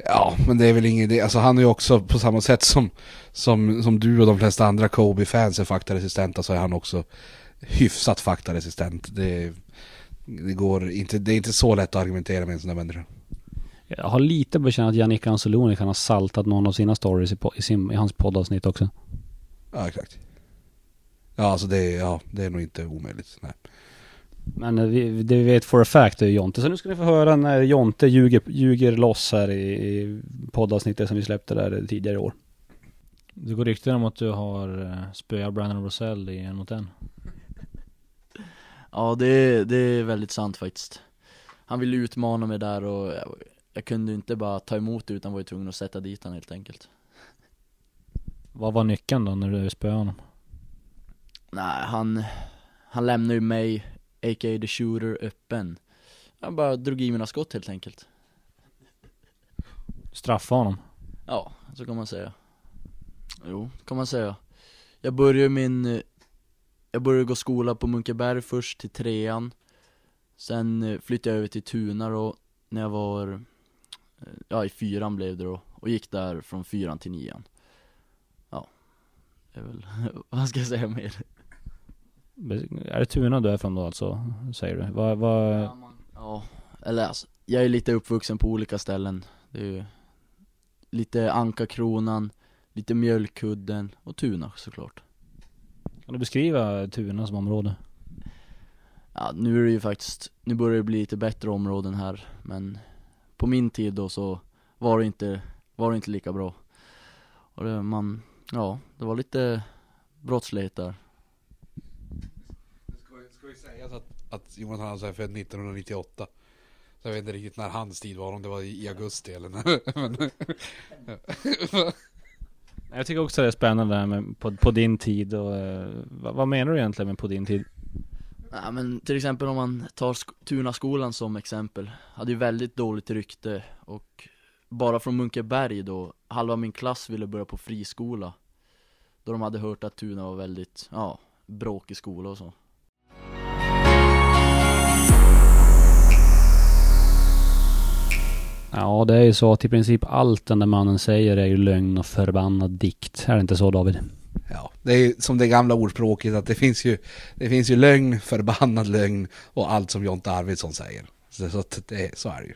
Ja, 0.06 0.36
men 0.48 0.58
det 0.58 0.66
är 0.66 0.74
väl 0.74 0.86
ingen 0.86 1.04
idé. 1.04 1.22
Alltså 1.22 1.40
han 1.40 1.58
är 1.58 1.62
ju 1.62 1.68
också 1.68 2.00
på 2.00 2.20
samma 2.20 2.42
sätt 2.42 2.64
som, 2.64 2.90
som, 3.32 3.84
som 3.84 4.00
du 4.00 4.20
och 4.20 4.26
de 4.26 4.40
flesta 4.40 4.66
andra 4.66 4.90
Kobe-fans 4.90 5.60
är 5.60 5.64
faktaresistenta 5.64 6.44
så 6.44 6.54
är 6.54 6.58
han 6.58 6.74
också 6.74 7.04
hyfsat 7.60 8.20
faktaresistent. 8.20 9.16
Det, 9.16 9.54
det 10.48 10.54
går 10.54 10.92
inte, 10.92 11.20
det 11.20 11.32
är 11.34 11.38
inte 11.38 11.54
så 11.54 11.76
lätt 11.76 11.96
att 11.96 12.02
argumentera 12.02 12.46
med 12.46 12.54
en 12.54 12.60
sån 12.60 12.68
där 12.68 12.76
människa. 12.76 13.04
Jag 13.88 14.04
har 14.04 14.20
lite 14.20 14.60
på 14.60 14.72
känna 14.72 14.90
att 14.90 14.96
Jannik 14.96 15.28
Anzoloni 15.28 15.76
kan 15.76 15.88
ha 15.88 15.94
saltat 15.94 16.46
någon 16.46 16.68
av 16.68 16.72
sina 16.72 16.96
stories 16.96 17.32
i, 17.32 17.36
po- 17.36 17.52
i, 17.56 17.62
sin, 17.62 17.92
i 17.92 17.96
hans 17.96 18.14
poddavsnitt 18.14 18.66
också. 18.66 18.90
Ja, 19.74 19.88
exakt. 19.88 20.18
Ja, 21.36 21.44
alltså 21.44 21.68
det, 21.68 21.78
är- 21.96 22.00
ja, 22.00 22.22
det 22.32 22.44
är 22.46 22.50
nog 22.50 22.62
inte 22.62 22.86
omöjligt. 22.86 23.38
Nej. 23.42 23.52
Men 24.56 24.78
eh, 24.78 24.86
vi, 24.86 25.24
det 25.24 25.36
vi 25.36 25.44
vet 25.44 25.66
for 25.66 25.82
a 25.82 25.86
fact 25.86 26.22
är 26.22 26.26
ju 26.26 26.32
Jonte. 26.34 26.62
Så 26.62 26.70
nu 26.70 26.78
ska 26.78 26.90
ni 26.90 26.96
få 26.96 27.04
höra 27.04 27.36
när 27.36 27.62
Jonte 27.62 28.08
ljuger, 28.08 28.42
ljuger 28.48 28.92
loss 28.92 29.32
här 29.32 29.50
i, 29.52 29.72
i 29.74 30.22
poddavsnittet 30.52 31.08
som 31.08 31.18
vi 31.18 31.24
släppte 31.24 31.54
där 31.54 31.86
tidigare 31.88 32.16
i 32.16 32.18
år. 32.18 32.34
Det 33.34 33.54
går 33.54 33.66
rykten 33.66 33.96
om 33.96 34.04
att 34.06 34.16
du 34.16 34.30
har 34.32 34.82
eh, 34.86 35.12
spöat 35.14 35.54
Brandon 35.54 35.84
Rosell 35.84 36.30
i 36.30 36.40
en 36.40 36.56
mot 36.56 36.72
en. 36.72 36.88
Ja 38.92 39.16
det, 39.16 39.28
är- 39.28 39.66
det 39.66 39.76
är 39.76 40.04
väldigt 40.04 40.32
sant 40.32 40.58
faktiskt 40.58 41.02
Han 41.66 41.80
ville 41.80 41.98
utmana 41.98 42.46
mig 42.46 42.60
där 42.60 42.84
och 42.84 43.08
jag, 43.14 43.36
jag 43.74 43.86
kunde 43.86 44.14
inte 44.14 44.36
bara 44.36 44.60
ta 44.60 44.76
emot 44.76 45.08
det 45.08 45.14
utan 45.14 45.32
var 45.32 45.40
ju 45.40 45.44
tvungen 45.44 45.68
att 45.68 45.76
sätta 45.76 46.00
dit 46.00 46.24
han 46.24 46.34
helt 46.34 46.52
enkelt 46.52 46.90
Vad 48.52 48.74
var 48.74 48.84
nyckeln 48.84 49.26
då 49.26 49.36
när 49.36 49.50
du 49.52 49.70
spöade 49.70 49.98
honom? 49.98 50.22
Nej 51.52 51.84
han, 51.86 52.24
han 52.90 53.06
lämnade 53.06 53.34
ju 53.34 53.42
mig, 53.42 53.78
a.k.a. 54.22 54.60
the 54.62 54.68
shooter, 54.68 55.18
öppen 55.22 55.78
Jag 56.40 56.54
bara 56.54 56.76
drog 56.76 57.02
i 57.02 57.12
mina 57.12 57.26
skott 57.28 57.54
helt 57.54 57.70
enkelt 57.70 58.08
Straffa 60.14 60.56
honom? 60.56 60.78
Ja, 61.26 61.52
så 61.76 61.86
kan 61.86 61.96
man 61.96 62.08
säga 62.08 62.34
Jo, 63.46 63.70
kan 63.86 63.98
man 63.98 64.08
säga 64.08 64.36
Jag 65.02 65.14
började 65.14 65.50
min 65.50 66.02
Jag 66.92 67.02
började 67.02 67.26
gå 67.26 67.36
skola 67.36 67.76
på 67.76 67.88
Munkeberg 67.88 68.42
först 68.42 68.80
till 68.80 68.90
trean 68.90 69.54
Sen 70.38 70.84
eh, 70.84 71.00
flyttade 71.00 71.36
jag 71.36 71.38
över 71.38 71.48
till 71.48 71.62
Tuna 71.62 72.10
då 72.10 72.36
När 72.70 72.82
jag 72.82 72.90
var 72.90 73.34
eh, 74.18 74.28
Ja 74.48 74.66
i 74.66 74.70
fyran 74.70 75.16
blev 75.16 75.38
det 75.38 75.44
då 75.44 75.62
Och 75.72 75.90
gick 75.90 76.12
där 76.12 76.42
från 76.42 76.64
fyran 76.64 77.00
till 77.00 77.12
nian 77.12 77.48
Ja 78.50 78.68
Det 79.54 79.60
är 79.60 79.64
väl, 79.64 79.86
vad 80.30 80.50
ska 80.50 80.60
jag 80.60 80.68
säga 80.68 80.88
mer? 80.88 81.16
Är 82.86 83.00
det 83.00 83.06
Tuna 83.06 83.40
du 83.40 83.50
är 83.50 83.58
från 83.58 83.76
då 83.76 83.86
alltså? 83.86 84.34
Säger 84.56 84.76
du? 84.76 84.92
Vad, 84.92 85.18
vad, 85.18 85.70
Ja, 86.16 86.44
eller 86.82 87.08
alltså, 87.08 87.28
jag 87.46 87.64
är 87.64 87.70
lite 87.70 87.94
uppvuxen 87.94 88.38
på 88.38 88.48
olika 88.48 88.78
ställen 88.78 89.26
Det 89.52 89.60
är 89.60 89.66
ju 89.66 89.84
Lite 90.92 91.32
Anka-kronan, 91.32 92.32
lite 92.74 92.94
Mjölkudden 92.94 93.96
och 94.04 94.16
Tuna 94.16 94.52
såklart 94.56 95.04
kan 96.10 96.14
du 96.14 96.20
beskriva 96.20 96.88
Tuna 96.88 97.28
som 97.28 97.36
område? 97.36 97.76
Ja, 99.14 99.32
nu 99.36 99.60
är 99.60 99.64
det 99.64 99.72
ju 99.72 99.80
faktiskt, 99.80 100.32
nu 100.44 100.56
börjar 100.56 100.78
det 100.78 100.84
bli 100.84 101.00
lite 101.00 101.18
bättre 101.18 101.50
områden 101.50 101.94
här 101.94 102.28
Men 102.44 102.78
på 103.38 103.48
min 103.48 103.70
tid 103.70 103.94
då 103.94 104.10
så 104.10 104.40
var 104.78 105.00
det 105.00 105.06
inte, 105.06 105.42
var 105.76 105.92
det 105.92 105.96
inte 105.96 106.12
lika 106.12 106.34
bra 106.34 106.56
Och 107.30 107.64
det, 107.64 107.82
man, 107.82 108.22
ja, 108.52 108.80
det 108.98 109.06
var 109.06 109.16
lite 109.16 109.64
brottslighet 110.22 110.76
där 110.76 110.94
Ska, 112.88 113.16
ska 113.38 113.48
vi 113.48 113.56
säga 113.56 113.86
att, 113.86 114.34
att 114.34 114.58
Jonathan 114.58 115.10
är 115.10 115.14
född 115.14 115.38
1998? 115.38 116.28
Så 117.02 117.08
jag 117.08 117.14
vet 117.14 117.20
inte 117.20 117.34
riktigt 117.34 117.58
när 117.58 117.70
hans 117.70 118.00
tid 118.00 118.18
var, 118.18 118.34
om 118.34 118.42
det 118.42 118.50
var 118.50 118.62
i, 118.62 118.84
i 118.84 118.88
augusti 118.88 119.34
eller 119.34 119.50
när. 119.50 119.82
Men, 121.06 121.94
Jag 122.94 123.06
tycker 123.08 123.20
också 123.22 123.42
det 123.42 123.48
är 123.48 123.52
spännande 123.52 123.94
det 123.96 124.00
här 124.00 124.08
med 124.08 124.40
på, 124.40 124.52
på 124.52 124.72
din 124.72 124.98
tid 124.98 125.34
och 125.34 125.56
eh, 125.58 125.90
vad, 126.06 126.36
vad 126.36 126.48
menar 126.48 126.72
du 126.72 126.78
egentligen 126.78 127.08
med 127.08 127.18
på 127.18 127.28
din 127.28 127.46
tid? 127.46 127.66
Ja 128.52 128.72
men 128.72 129.00
till 129.00 129.16
exempel 129.16 129.48
om 129.48 129.56
man 129.56 129.86
tar 129.96 130.14
sk- 130.14 130.46
Tunaskolan 130.46 131.14
som 131.14 131.36
exempel. 131.36 131.92
Hade 132.14 132.32
ju 132.32 132.38
väldigt 132.38 132.76
dåligt 132.76 133.10
rykte 133.10 133.64
och 133.80 134.28
Bara 134.70 135.00
från 135.00 135.16
Munkeberg 135.18 135.84
då 135.84 136.14
Halva 136.28 136.56
min 136.56 136.72
klass 136.72 137.10
ville 137.10 137.28
börja 137.28 137.46
på 137.46 137.58
friskola. 137.58 138.34
Då 139.24 139.32
de 139.32 139.42
hade 139.42 139.60
hört 139.60 139.84
att 139.84 139.96
Tuna 139.96 140.24
var 140.24 140.36
väldigt, 140.36 140.90
ja, 140.92 141.20
bråkig 141.46 141.98
skola 141.98 142.30
och 142.30 142.38
så. 142.38 142.54
Ja 148.72 149.06
det 149.08 149.16
är 149.16 149.24
ju 149.24 149.34
så 149.34 149.54
att 149.54 149.66
i 149.66 149.70
princip 149.70 150.06
allt 150.08 150.46
den 150.46 150.60
där 150.60 150.66
mannen 150.66 151.00
säger 151.00 151.38
är 151.38 151.46
ju 151.46 151.58
lögn 151.58 151.98
och 151.98 152.06
förbannad 152.06 152.72
dikt. 152.72 153.26
Är 153.28 153.36
det 153.36 153.42
inte 153.42 153.58
så 153.58 153.72
David? 153.72 154.00
ja, 154.50 154.72
det 154.82 154.94
är 154.94 154.98
ju 154.98 155.16
som 155.20 155.38
det 155.38 155.48
gamla 155.48 155.76
ordspråket 155.76 156.34
att 156.34 156.46
det 156.46 156.56
finns 156.56 156.86
ju, 156.86 156.98
det 157.36 157.50
finns 157.50 157.70
ju 157.70 157.76
lögn, 157.76 158.20
förbannad 158.20 158.88
lögn 158.88 159.28
och 159.54 159.74
allt 159.74 159.92
som 159.92 160.04
Jonte 160.04 160.32
Arvidsson 160.32 160.74
säger. 160.74 161.06
Så, 161.30 161.50
så, 161.50 161.64
det, 161.88 162.18
så 162.18 162.30
är 162.30 162.42
det 162.42 162.48
ju. 162.48 162.54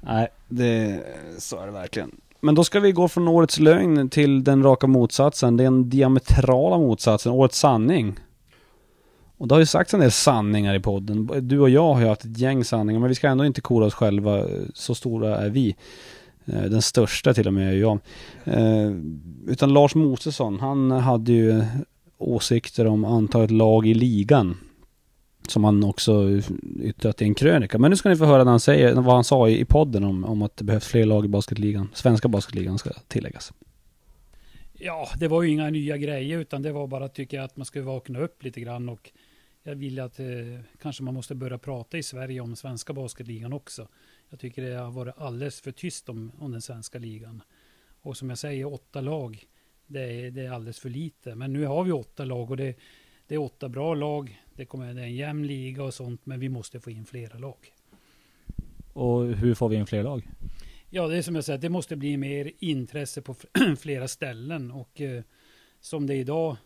Nej, 0.00 0.28
det, 0.48 1.00
så 1.38 1.58
är 1.58 1.66
det 1.66 1.72
verkligen. 1.72 2.10
Men 2.40 2.54
då 2.54 2.64
ska 2.64 2.80
vi 2.80 2.92
gå 2.92 3.08
från 3.08 3.28
årets 3.28 3.58
lögn 3.58 4.08
till 4.08 4.44
den 4.44 4.62
raka 4.62 4.86
motsatsen. 4.86 5.56
Den 5.56 5.90
diametrala 5.90 6.78
motsatsen, 6.78 7.32
årets 7.32 7.58
sanning. 7.58 8.18
Och 9.38 9.48
det 9.48 9.54
har 9.54 9.60
ju 9.60 9.66
sagts 9.66 9.94
en 9.94 10.00
del 10.00 10.12
sanningar 10.12 10.74
i 10.74 10.80
podden. 10.80 11.30
Du 11.42 11.60
och 11.60 11.70
jag 11.70 11.94
har 11.94 12.00
ju 12.00 12.06
haft 12.06 12.24
ett 12.24 12.38
gäng 12.38 12.64
sanningar, 12.64 13.00
men 13.00 13.08
vi 13.08 13.14
ska 13.14 13.28
ändå 13.28 13.44
inte 13.44 13.60
kora 13.60 13.86
oss 13.86 13.94
själva. 13.94 14.44
Så 14.74 14.94
stora 14.94 15.38
är 15.38 15.50
vi. 15.50 15.76
Eh, 16.44 16.62
den 16.62 16.82
största 16.82 17.34
till 17.34 17.46
och 17.46 17.54
med 17.54 17.72
är 17.72 17.76
jag. 17.76 17.98
Eh, 18.44 18.92
utan 19.46 19.72
Lars 19.72 19.94
Mosesson, 19.94 20.60
han 20.60 20.90
hade 20.90 21.32
ju 21.32 21.64
åsikter 22.18 22.86
om 22.86 23.04
antalet 23.04 23.50
lag 23.50 23.86
i 23.86 23.94
ligan. 23.94 24.56
Som 25.48 25.64
han 25.64 25.84
också 25.84 26.40
yttrat 26.82 27.22
i 27.22 27.24
en 27.24 27.34
krönika. 27.34 27.78
Men 27.78 27.90
nu 27.90 27.96
ska 27.96 28.08
ni 28.08 28.16
få 28.16 28.24
höra 28.24 28.38
vad 28.38 28.46
han 28.46 28.60
säger, 28.60 28.94
vad 28.94 29.14
han 29.14 29.24
sa 29.24 29.48
i 29.48 29.64
podden 29.64 30.04
om, 30.04 30.24
om 30.24 30.42
att 30.42 30.56
det 30.56 30.64
behövs 30.64 30.86
fler 30.86 31.06
lag 31.06 31.24
i 31.24 31.28
basketligan. 31.28 31.88
Svenska 31.94 32.28
basketligan 32.28 32.78
ska 32.78 32.90
tilläggas. 33.08 33.52
Ja, 34.78 35.08
det 35.18 35.28
var 35.28 35.42
ju 35.42 35.50
inga 35.50 35.70
nya 35.70 35.96
grejer 35.96 36.38
utan 36.38 36.62
det 36.62 36.72
var 36.72 36.86
bara 36.86 37.08
tycker 37.08 37.36
jag 37.36 37.44
att 37.44 37.56
man 37.56 37.66
skulle 37.66 37.84
vakna 37.84 38.18
upp 38.18 38.44
lite 38.44 38.60
grann 38.60 38.88
och 38.88 39.10
jag 39.66 39.76
vill 39.76 40.00
att 40.00 40.20
eh, 40.20 40.26
kanske 40.80 41.02
man 41.02 41.14
måste 41.14 41.34
börja 41.34 41.58
prata 41.58 41.98
i 41.98 42.02
Sverige 42.02 42.40
om 42.40 42.56
svenska 42.56 42.92
basketligan 42.92 43.52
också. 43.52 43.88
Jag 44.28 44.40
tycker 44.40 44.62
det 44.62 44.74
har 44.74 44.90
varit 44.90 45.14
alldeles 45.18 45.60
för 45.60 45.72
tyst 45.72 46.08
om, 46.08 46.32
om 46.38 46.52
den 46.52 46.62
svenska 46.62 46.98
ligan. 46.98 47.42
Och 48.00 48.16
som 48.16 48.28
jag 48.28 48.38
säger, 48.38 48.72
åtta 48.72 49.00
lag, 49.00 49.44
det 49.86 50.02
är, 50.02 50.30
det 50.30 50.46
är 50.46 50.50
alldeles 50.50 50.80
för 50.80 50.90
lite. 50.90 51.34
Men 51.34 51.52
nu 51.52 51.66
har 51.66 51.84
vi 51.84 51.92
åtta 51.92 52.24
lag 52.24 52.50
och 52.50 52.56
det, 52.56 52.74
det 53.26 53.34
är 53.34 53.38
åtta 53.38 53.68
bra 53.68 53.94
lag. 53.94 54.42
Det, 54.54 54.64
kommer, 54.64 54.94
det 54.94 55.00
är 55.00 55.04
en 55.04 55.14
jämn 55.14 55.46
liga 55.46 55.82
och 55.82 55.94
sånt, 55.94 56.26
men 56.26 56.40
vi 56.40 56.48
måste 56.48 56.80
få 56.80 56.90
in 56.90 57.06
flera 57.06 57.38
lag. 57.38 57.72
Och 58.92 59.24
hur 59.24 59.54
får 59.54 59.68
vi 59.68 59.76
in 59.76 59.86
fler 59.86 60.02
lag? 60.02 60.28
Ja, 60.90 61.08
det 61.08 61.16
är 61.16 61.22
som 61.22 61.34
jag 61.34 61.44
säger, 61.44 61.58
det 61.58 61.68
måste 61.68 61.96
bli 61.96 62.16
mer 62.16 62.52
intresse 62.58 63.22
på 63.22 63.34
flera 63.78 64.08
ställen 64.08 64.70
och 64.70 65.00
eh, 65.00 65.22
som 65.80 66.06
det 66.06 66.14
är 66.14 66.18
idag 66.18 66.56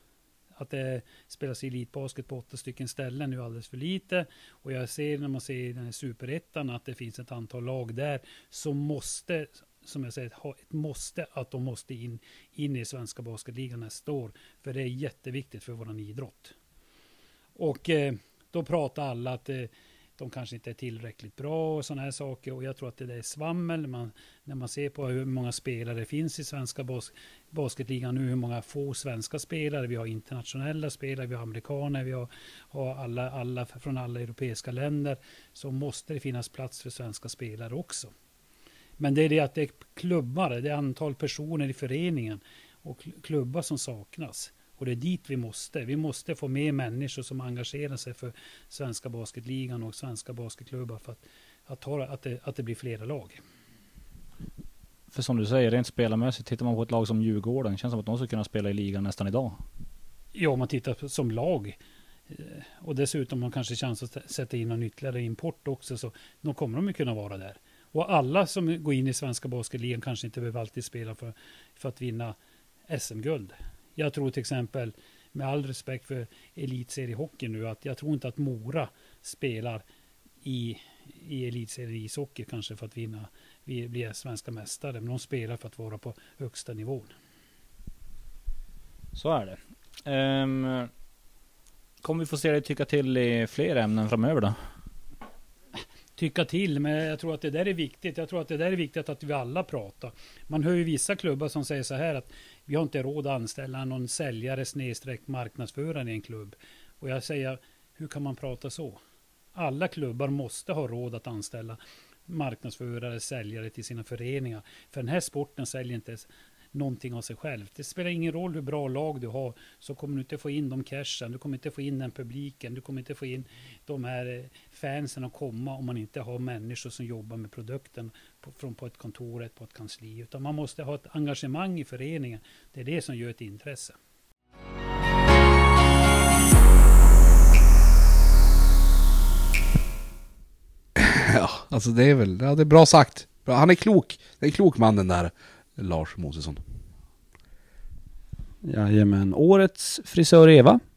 att 0.61 0.71
det 0.71 1.03
spelas 1.27 1.65
elitbasket 1.65 2.29
på 2.29 2.39
åtta 2.39 2.57
stycken 2.57 2.89
ställen 2.89 3.31
nu 3.31 3.43
alldeles 3.43 3.69
för 3.69 3.77
lite 3.77 4.27
och 4.49 4.73
jag 4.73 4.89
ser 4.89 5.19
när 5.19 5.29
man 5.29 5.41
ser 5.41 5.55
i 5.55 5.73
den 5.73 5.85
här 5.85 5.93
superettan 5.93 6.71
att 6.71 6.85
det 6.85 6.95
finns 6.95 7.19
ett 7.19 7.33
antal 7.33 7.65
lag 7.65 7.95
där 7.95 8.21
som 8.51 8.77
måste 8.77 9.47
som 9.85 10.05
jag 10.05 10.13
säger, 10.13 10.31
ha 10.31 10.51
ett 10.51 10.73
måste 10.73 11.27
att 11.33 11.51
de 11.51 11.65
måste 11.65 11.95
in, 11.95 12.19
in 12.53 12.77
i 12.77 12.85
svenska 12.85 13.23
basketligan 13.23 13.81
nästa 13.81 14.13
år. 14.13 14.33
För 14.63 14.75
det 14.75 14.83
är 14.83 14.87
jätteviktigt 14.87 15.65
för 15.65 15.73
våran 15.73 16.01
idrott. 16.01 16.55
Och 17.55 17.91
eh, 17.91 18.15
då 18.51 18.63
pratar 18.63 19.03
alla 19.03 19.33
att 19.33 19.49
eh, 19.49 19.65
de 20.21 20.31
kanske 20.31 20.57
inte 20.57 20.71
är 20.71 20.75
tillräckligt 20.75 21.37
bra 21.37 21.77
och 21.77 21.85
sådana 21.85 22.03
här 22.03 22.11
saker. 22.11 22.53
Och 22.53 22.65
jag 22.65 22.77
tror 22.77 22.89
att 22.89 22.97
det 22.97 23.15
är 23.15 23.23
svammel. 23.23 23.87
Man, 23.87 24.13
när 24.45 24.55
man 24.55 24.69
ser 24.69 24.91
på 24.91 25.07
hur 25.07 25.25
många 25.25 25.53
spelare 25.53 25.99
det 25.99 26.05
finns 26.05 26.39
i 26.39 26.45
svenska 26.45 26.85
bas, 26.85 27.13
basketligan 27.51 28.15
nu, 28.15 28.29
hur 28.29 28.37
många 28.37 28.63
få 28.63 28.95
svenska 28.95 29.39
spelare. 29.39 29.87
Vi 29.87 29.97
har 29.97 30.07
internationella 30.07 30.91
spelare, 30.91 31.27
vi 31.27 31.35
har 31.35 31.43
amerikaner, 31.43 32.05
vi 32.05 32.13
har, 32.13 32.29
har 32.69 32.95
alla, 32.95 33.31
alla 33.31 33.67
från 33.67 33.99
alla 33.99 34.21
europeiska 34.21 34.71
länder. 34.73 35.17
Så 35.53 35.71
måste 35.71 36.15
det 36.15 36.21
finnas 36.21 36.49
plats 36.49 36.83
för 36.83 36.91
svenska 36.91 37.29
spelare 37.29 37.75
också. 37.75 38.09
Men 38.97 39.15
det 39.15 39.23
är 39.23 39.29
det 39.29 39.41
att 39.41 39.55
det 39.55 39.63
är 39.63 39.71
klubbar, 39.95 40.51
det 40.51 40.71
är 40.71 40.75
antal 40.75 41.15
personer 41.15 41.69
i 41.69 41.73
föreningen 41.73 42.41
och 42.73 43.09
klubbar 43.23 43.63
som 43.63 43.79
saknas. 43.79 44.53
Och 44.81 44.87
det 44.87 44.93
är 44.93 44.97
dit 44.97 45.31
vi 45.31 45.37
måste. 45.37 45.85
Vi 45.85 45.97
måste 45.97 46.35
få 46.35 46.49
med 46.49 46.75
människor 46.75 47.23
som 47.23 47.41
engagerar 47.41 47.97
sig 47.97 48.15
för 48.15 48.33
svenska 48.69 49.09
basketligan 49.09 49.83
och 49.83 49.95
svenska 49.95 50.33
basketklubbar 50.33 50.99
för 50.99 51.13
att, 51.13 51.27
att, 51.65 51.81
ta, 51.81 52.05
att, 52.05 52.23
det, 52.23 52.41
att 52.43 52.57
det 52.57 52.63
blir 52.63 52.75
flera 52.75 53.05
lag. 53.05 53.41
För 55.09 55.23
som 55.23 55.37
du 55.37 55.47
säger, 55.47 55.71
rent 55.71 55.87
spelarmässigt, 55.87 56.49
tittar 56.49 56.65
man 56.65 56.75
på 56.75 56.83
ett 56.83 56.91
lag 56.91 57.07
som 57.07 57.23
Djurgården, 57.23 57.79
känns 57.79 57.93
som 57.93 58.01
att 58.01 58.07
de 58.07 58.17
skulle 58.17 58.29
kunna 58.29 58.45
spela 58.45 58.71
i 58.71 58.73
ligan 58.73 59.05
nästan 59.05 59.27
idag. 59.27 59.53
Ja, 60.33 60.51
om 60.51 60.59
man 60.59 60.69
tittar 60.69 61.09
som 61.09 61.31
lag 61.31 61.77
Eh, 62.39 62.63
Och 62.81 62.95
dessutom 62.95 63.43
har 63.43 63.51
kanske 63.51 63.75
chans 63.75 64.03
att 64.03 64.31
sätta 64.31 64.57
in 64.57 64.69
någon 64.69 64.83
ytterligare 64.83 65.23
import 65.23 65.69
också. 65.69 65.99
Så 65.99 66.13
då 66.41 66.55
kommer 66.55 66.77
de 66.77 66.87
ju 66.87 66.93
kunna 66.93 67.15
vara 67.15 67.39
där. 67.39 67.57
Och 67.93 68.13
alla 68.13 68.47
som 68.47 68.83
går 68.83 68.95
in 68.95 69.07
i 69.07 69.15
svenska 69.15 69.49
basketligan 69.49 70.01
kanske 70.01 70.27
inte 70.27 70.41
behöver 70.41 70.61
alltid 70.61 70.85
spela 70.85 71.15
för, 71.15 71.33
för 71.75 71.89
att 71.89 72.03
vinna 72.03 72.35
SM-guld. 72.99 73.53
Jag 73.95 74.13
tror 74.13 74.31
till 74.31 74.41
exempel, 74.41 74.93
med 75.33 75.47
all 75.47 75.67
respekt 75.67 76.07
för 76.07 76.27
elitseriehockey 76.55 77.49
nu, 77.49 77.69
att 77.69 77.85
jag 77.85 77.99
tror 77.99 78.13
inte 78.13 78.29
att 78.29 78.39
Mora 78.39 78.89
spelar 79.23 79.83
i, 80.43 80.79
i 81.29 81.49
elitserien 81.49 82.05
ishockey 82.05 82.45
kanske 82.45 82.77
för 82.77 82.87
att 82.87 82.97
vinna, 82.97 83.29
vi 83.65 83.89
blir 83.89 84.13
svenska 84.13 84.51
mästare. 84.51 84.93
Men 84.93 85.07
de 85.07 85.19
spelar 85.19 85.57
för 85.57 85.69
att 85.69 85.79
vara 85.79 85.99
på 85.99 86.15
högsta 86.39 86.75
nivån. 86.75 87.13
Så 89.13 89.33
är 89.33 89.47
det. 89.47 89.59
Ehm, 90.11 90.89
kommer 92.01 92.25
vi 92.25 92.27
få 92.27 92.37
se 92.37 92.51
dig 92.51 92.63
tycka 92.63 92.85
till 92.85 93.17
i 93.17 93.47
fler 93.47 93.77
ämnen 93.77 94.09
framöver 94.09 94.41
då? 94.41 94.55
tycka 96.21 96.45
till, 96.45 96.81
men 96.81 96.93
jag 96.93 97.19
tror 97.19 97.35
att 97.35 97.41
det 97.41 97.51
där 97.51 97.69
är 97.69 97.75
viktigt. 97.75 98.19
Jag 98.19 98.29
tror 98.29 98.41
att 98.41 98.49
det 98.49 98.57
där 98.57 98.73
är 98.73 98.77
viktigt 98.77 99.09
att 99.09 99.23
vi 99.23 99.33
alla 99.33 99.65
pratar. 99.65 100.13
Man 100.47 100.65
hör 100.65 100.73
ju 100.73 100.85
vissa 100.85 101.17
klubbar 101.17 101.49
som 101.49 101.65
säger 101.65 101.83
så 101.83 101.95
här 101.95 102.15
att 102.15 102.33
vi 102.65 102.75
har 102.75 102.83
inte 102.83 103.03
råd 103.03 103.27
att 103.27 103.33
anställa 103.33 103.85
någon 103.85 104.09
säljare 104.09 104.65
snedstreck 104.65 105.27
marknadsförare 105.27 106.11
i 106.11 106.15
en 106.15 106.23
klubb. 106.23 106.57
Och 106.99 107.09
jag 107.09 107.25
säger, 107.25 107.59
hur 107.93 108.09
kan 108.09 108.23
man 108.23 108.37
prata 108.37 108.71
så? 108.71 109.01
Alla 109.53 109.89
klubbar 109.89 110.29
måste 110.29 110.73
ha 110.73 110.87
råd 110.87 111.15
att 111.15 111.27
anställa 111.27 111.77
marknadsförare, 112.25 113.21
säljare 113.21 113.71
till 113.71 113.85
sina 113.85 114.05
föreningar. 114.05 114.63
För 114.91 115.01
den 115.01 115.09
här 115.09 115.21
sporten 115.21 115.67
säljer 115.67 115.95
inte 115.95 116.17
någonting 116.71 117.15
av 117.15 117.21
sig 117.23 117.37
själv. 117.37 117.71
Det 117.77 117.85
spelar 117.85 118.11
ingen 118.11 118.33
roll 118.33 118.55
hur 118.55 118.61
bra 118.61 118.89
lag 118.89 119.21
du 119.21 119.27
har, 119.27 119.55
så 119.79 119.95
kommer 119.95 120.15
du 120.15 120.21
inte 120.21 120.39
få 120.39 120.51
in 120.51 120.69
de 120.69 120.85
cashen, 120.85 121.33
du 121.33 121.39
kommer 121.39 121.57
inte 121.57 121.71
få 121.71 121.81
in 121.81 121.99
den 121.99 122.11
publiken, 122.11 122.75
du 122.75 122.81
kommer 122.81 123.01
inte 123.01 123.15
få 123.15 123.27
in 123.27 123.45
de 123.87 124.05
här 124.05 124.39
eh, 124.39 124.45
fansen 124.71 125.25
att 125.25 125.33
komma 125.33 125.75
om 125.77 125.87
man 125.87 125.97
inte 125.97 126.21
har 126.21 126.39
människor 126.39 126.91
som 126.91 127.07
jobbar 127.07 127.37
med 127.37 127.53
produkten 127.53 128.11
på, 128.41 128.53
från 128.53 128.75
på 128.75 128.87
ett 128.87 128.97
kontor, 128.97 129.45
ett- 129.45 129.55
på 129.55 129.65
ett 129.65 129.73
kansli. 129.73 130.19
Utan 130.19 130.43
man 130.43 130.55
måste 130.55 130.83
ha 130.83 130.95
ett 130.95 131.07
engagemang 131.11 131.81
i 131.81 131.85
föreningen. 131.85 132.41
Det 132.73 132.81
är 132.81 132.85
det 132.85 133.03
som 133.03 133.17
gör 133.17 133.31
ett 133.31 133.41
intresse. 133.41 133.95
Ja, 141.35 141.51
alltså 141.69 141.91
det 141.91 142.05
är 142.05 142.15
väl, 142.15 142.39
ja 142.41 142.55
det 142.55 142.63
är 142.63 142.65
bra 142.65 142.87
sagt. 142.87 143.27
Han 143.47 143.71
är 143.71 143.75
klok. 143.75 144.19
Det 144.39 144.47
är 144.47 144.49
en 144.49 144.53
klok 144.53 144.79
man 144.79 144.97
den 144.97 145.09
där 145.09 145.31
Lars 145.75 146.17
Mosesson. 146.17 146.59
Jajamän. 148.61 149.35
Årets 149.35 150.01
frisör 150.05 150.49
Eva. 150.49 150.81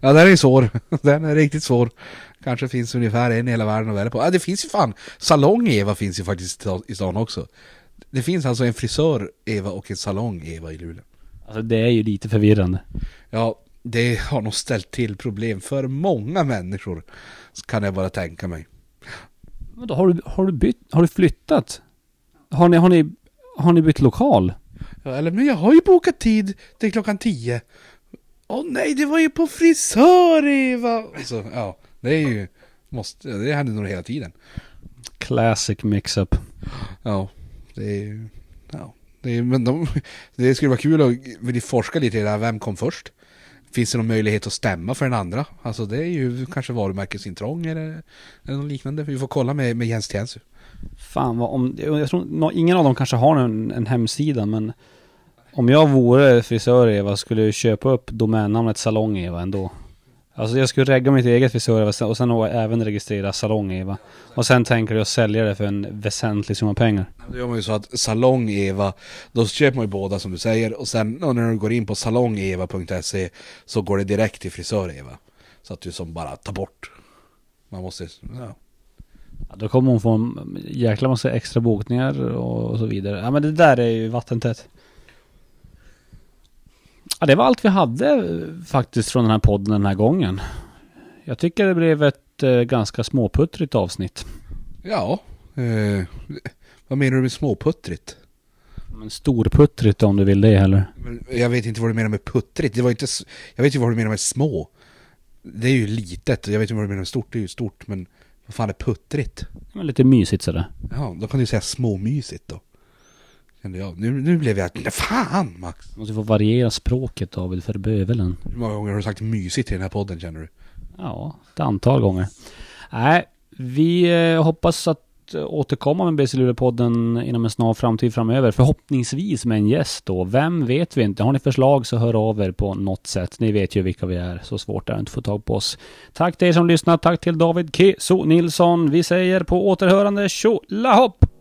Ja 0.00 0.12
den 0.12 0.32
är 0.32 0.36
svår. 0.36 0.70
Den 1.02 1.24
är 1.24 1.34
riktigt 1.34 1.62
svår. 1.62 1.90
Kanske 2.44 2.68
finns 2.68 2.94
ungefär 2.94 3.30
en 3.30 3.48
i 3.48 3.50
hela 3.50 3.66
världen 3.66 3.90
att 3.90 3.96
välja 3.96 4.10
på. 4.10 4.18
Ja 4.18 4.30
det 4.30 4.38
finns 4.40 4.64
ju 4.64 4.68
fan. 4.68 4.94
Salong 5.18 5.68
Eva 5.68 5.94
finns 5.94 6.20
ju 6.20 6.24
faktiskt 6.24 6.60
i 6.60 6.68
sta- 6.68 6.82
i 6.88 6.94
stan 6.94 7.16
också. 7.16 7.46
Det 8.10 8.22
finns 8.22 8.46
alltså 8.46 8.64
en 8.64 8.74
frisör 8.74 9.30
Eva 9.44 9.70
och 9.70 9.90
en 9.90 9.96
salong 9.96 10.42
Eva 10.46 10.72
i 10.72 10.78
Luleå. 10.78 11.02
Alltså 11.46 11.62
det 11.62 11.76
är 11.76 11.88
ju 11.88 12.02
lite 12.02 12.28
förvirrande. 12.28 12.80
Ja, 13.30 13.60
det 13.82 14.20
har 14.20 14.40
nog 14.42 14.54
ställt 14.54 14.90
till 14.90 15.16
problem 15.16 15.60
för 15.60 15.86
många 15.88 16.44
människor. 16.44 17.02
Kan 17.66 17.82
jag 17.82 17.94
bara 17.94 18.10
tänka 18.10 18.48
mig. 18.48 18.66
Men 19.76 19.86
då 19.86 19.94
har 19.94 20.08
du, 20.08 20.20
har 20.24 20.46
du 20.46 20.52
bytt, 20.52 20.80
har 20.90 21.02
du 21.02 21.08
flyttat? 21.08 21.82
Har 22.50 22.68
ni, 22.68 22.76
har 22.76 22.88
ni, 22.88 23.04
har 23.56 23.72
ni 23.72 23.82
bytt 23.82 24.00
lokal? 24.00 24.52
Ja, 25.04 25.16
eller 25.16 25.30
men 25.30 25.46
jag 25.46 25.54
har 25.54 25.74
ju 25.74 25.80
bokat 25.84 26.18
tid 26.18 26.54
till 26.78 26.92
klockan 26.92 27.18
10. 27.18 27.60
Åh 28.46 28.64
nej, 28.68 28.94
det 28.94 29.06
var 29.06 29.18
ju 29.18 29.30
på 29.30 29.46
frisör 29.46 30.46
Eva! 30.46 31.04
Alltså, 31.16 31.44
ja, 31.54 31.78
det 32.00 32.14
är 32.14 32.28
ju... 32.28 32.48
Måste, 32.88 33.28
det 33.28 33.54
händer 33.54 33.72
nog 33.72 33.88
hela 33.88 34.02
tiden. 34.02 34.32
Classic 35.18 35.82
mix-up. 35.82 36.34
Ja, 37.02 37.28
det 37.74 37.84
är 37.84 38.00
ju... 38.00 38.28
Ja, 38.70 38.94
det, 39.22 39.36
är, 39.36 39.42
men 39.42 39.64
de, 39.64 39.86
det 40.36 40.54
skulle 40.54 40.68
vara 40.68 40.78
kul 40.78 41.02
att 41.02 41.12
vill 41.40 41.62
forska 41.62 41.98
lite 41.98 42.18
i 42.18 42.20
det 42.20 42.28
här, 42.28 42.38
vem 42.38 42.58
kom 42.58 42.76
först? 42.76 43.12
Finns 43.72 43.92
det 43.92 43.98
någon 43.98 44.06
möjlighet 44.06 44.46
att 44.46 44.52
stämma 44.52 44.94
för 44.94 45.04
den 45.04 45.14
andra? 45.14 45.46
Alltså 45.62 45.86
det 45.86 45.96
är 45.96 46.08
ju 46.08 46.46
kanske 46.46 46.72
varumärkesintrång 46.72 47.66
eller, 47.66 48.02
eller 48.44 48.56
något 48.56 48.70
liknande. 48.70 49.02
Vi 49.02 49.18
får 49.18 49.28
kolla 49.28 49.54
med, 49.54 49.76
med 49.76 49.88
Jens 49.88 50.08
Tiensu. 50.08 50.40
Fan 50.98 51.38
vad 51.38 51.50
om, 51.50 51.76
jag 51.78 52.10
tror 52.10 52.52
ingen 52.52 52.76
av 52.76 52.84
dem 52.84 52.94
kanske 52.94 53.16
har 53.16 53.36
en, 53.36 53.70
en 53.70 53.86
hemsida 53.86 54.46
men 54.46 54.72
om 55.52 55.68
jag 55.68 55.88
vore 55.88 56.42
frisör 56.42 56.88
Eva 56.88 57.16
skulle 57.16 57.44
jag 57.44 57.54
köpa 57.54 57.90
upp 57.90 58.10
domännamnet 58.10 58.78
Salong 58.78 59.18
Eva 59.18 59.40
ändå. 59.42 59.70
Alltså 60.34 60.58
jag 60.58 60.68
skulle 60.68 60.94
regga 60.94 61.10
mitt 61.10 61.26
eget 61.26 61.52
frisör 61.52 61.80
Eva 61.80 62.06
och 62.06 62.16
sen 62.16 62.30
även 62.30 62.84
registrera 62.84 63.32
Salong 63.32 63.72
Eva. 63.72 63.96
Och 64.34 64.46
sen 64.46 64.64
tänker 64.64 64.94
jag 64.94 65.06
sälja 65.06 65.44
det 65.44 65.54
för 65.54 65.64
en 65.64 65.86
väsentlig 65.90 66.56
summa 66.56 66.74
pengar. 66.74 67.04
Då 67.32 67.38
gör 67.38 67.46
man 67.46 67.56
ju 67.56 67.62
så 67.62 67.72
att 67.72 67.98
Salong 67.98 68.50
Eva, 68.50 68.92
då 69.32 69.46
köper 69.46 69.76
man 69.76 69.84
ju 69.84 69.88
båda 69.88 70.18
som 70.18 70.30
du 70.30 70.38
säger 70.38 70.80
och 70.80 70.88
sen 70.88 71.22
och 71.22 71.36
när 71.36 71.50
du 71.50 71.58
går 71.58 71.72
in 71.72 71.86
på 71.86 71.94
salongeva.se 71.94 73.30
så 73.64 73.82
går 73.82 73.98
det 73.98 74.04
direkt 74.04 74.42
till 74.42 74.52
frisör 74.52 74.98
Eva. 74.98 75.18
Så 75.62 75.74
att 75.74 75.80
du 75.80 75.92
som 75.92 76.12
bara 76.12 76.36
tar 76.36 76.52
bort. 76.52 76.90
Man 77.68 77.82
måste, 77.82 78.08
ja. 78.38 78.54
Ja, 79.48 79.56
då 79.56 79.68
kommer 79.68 79.90
hon 79.90 80.00
få 80.00 80.10
en 80.10 80.58
jäkla 80.68 81.08
massa 81.08 81.30
extra 81.30 81.60
bokningar 81.60 82.20
och 82.34 82.78
så 82.78 82.86
vidare. 82.86 83.18
Ja 83.18 83.30
men 83.30 83.42
det 83.42 83.52
där 83.52 83.80
är 83.80 83.90
ju 83.90 84.08
vattentätt. 84.08 84.68
Ja 87.20 87.26
det 87.26 87.34
var 87.34 87.44
allt 87.44 87.64
vi 87.64 87.68
hade 87.68 88.08
eh, 88.10 88.64
faktiskt 88.66 89.10
från 89.10 89.24
den 89.24 89.30
här 89.30 89.38
podden 89.38 89.72
den 89.72 89.86
här 89.86 89.94
gången. 89.94 90.40
Jag 91.24 91.38
tycker 91.38 91.66
det 91.66 91.74
blev 91.74 92.02
ett 92.02 92.42
eh, 92.42 92.60
ganska 92.60 93.04
småputtrigt 93.04 93.74
avsnitt. 93.74 94.26
Ja, 94.82 95.18
eh, 95.54 96.04
vad 96.88 96.98
menar 96.98 97.16
du 97.16 97.22
med 97.22 97.32
småputtrigt? 97.32 98.16
Men 98.98 99.10
storputtrigt 99.10 100.02
om 100.02 100.16
du 100.16 100.24
vill 100.24 100.40
det 100.40 100.58
heller. 100.58 100.92
Men 100.96 101.24
Jag 101.30 101.50
vet 101.50 101.66
inte 101.66 101.80
vad 101.80 101.90
du 101.90 101.94
menar 101.94 102.08
med 102.08 102.24
puttrigt, 102.24 102.74
det 102.74 102.82
var 102.82 102.90
inte, 102.90 103.06
jag 103.54 103.64
vet 103.64 103.74
ju 103.74 103.78
vad 103.78 103.92
du 103.92 103.96
menar 103.96 104.10
med 104.10 104.20
små. 104.20 104.68
Det 105.42 105.68
är 105.68 105.72
ju 105.72 105.86
litet, 105.86 106.48
jag 106.48 106.58
vet 106.58 106.70
ju 106.70 106.74
vad 106.74 106.84
du 106.84 106.88
menar 106.88 106.98
med 106.98 107.08
stort, 107.08 107.32
det 107.32 107.38
är 107.38 107.40
ju 107.40 107.48
stort, 107.48 107.86
men 107.86 108.06
vad 108.48 108.54
fan 108.54 108.68
är 108.68 108.74
puttrigt? 108.74 109.46
Men 109.72 109.86
lite 109.86 110.04
mysigt 110.04 110.42
sådär. 110.42 110.70
Ja, 110.90 111.16
då 111.20 111.28
kan 111.28 111.40
du 111.40 111.46
säga 111.46 111.60
småmysigt 111.60 112.48
då. 112.48 112.60
Kände 113.62 113.78
jag. 113.78 113.98
Nu, 113.98 114.10
nu 114.10 114.38
blev 114.38 114.58
jag, 114.58 114.70
fan 114.92 115.54
Max! 115.58 115.96
Måste 115.96 116.14
få 116.14 116.22
variera 116.22 116.70
språket 116.70 117.30
David 117.30 117.64
för 117.64 117.78
bövelen. 117.78 118.36
Hur 118.44 118.58
många 118.58 118.74
gånger 118.74 118.90
har 118.90 118.96
du 118.96 119.02
sagt 119.02 119.20
mysigt 119.20 119.70
i 119.70 119.74
den 119.74 119.82
här 119.82 119.88
podden 119.88 120.20
känner 120.20 120.40
du? 120.40 120.48
Ja, 120.98 121.36
ett 121.54 121.60
antal 121.60 122.00
gånger. 122.00 122.26
Nej, 122.92 123.24
vi 123.50 124.02
eh, 124.02 124.42
hoppas 124.42 124.88
att 124.88 125.07
Eh, 125.34 125.44
återkomma 125.44 126.04
med 126.04 126.14
BC 126.14 126.36
Luleå-podden 126.36 127.22
inom 127.22 127.44
en 127.44 127.50
snar 127.50 127.74
framtid 127.74 128.14
framöver. 128.14 128.50
Förhoppningsvis 128.50 129.44
med 129.44 129.58
en 129.58 129.68
gäst 129.68 130.06
då. 130.06 130.24
Vem 130.24 130.66
vet 130.66 130.96
vi 130.96 131.02
inte. 131.02 131.22
Har 131.22 131.32
ni 131.32 131.38
förslag 131.38 131.86
så 131.86 131.96
hör 131.96 132.28
av 132.28 132.40
er 132.40 132.52
på 132.52 132.74
något 132.74 133.06
sätt. 133.06 133.40
Ni 133.40 133.52
vet 133.52 133.76
ju 133.76 133.82
vilka 133.82 134.06
vi 134.06 134.16
är. 134.16 134.40
Så 134.44 134.58
svårt 134.58 134.88
är 134.88 134.92
det 134.92 135.00
inte 135.00 135.10
att 135.10 135.14
få 135.14 135.22
tag 135.22 135.44
på 135.44 135.54
oss. 135.54 135.78
Tack 136.12 136.36
till 136.36 136.48
er 136.48 136.52
som 136.52 136.66
lyssnat. 136.66 137.02
Tack 137.02 137.20
till 137.20 137.38
David 137.38 137.76
Keso 137.76 138.24
Nilsson. 138.24 138.90
Vi 138.90 139.02
säger 139.02 139.40
på 139.40 139.68
återhörande 139.68 140.28
tjolahopp! 140.28 141.37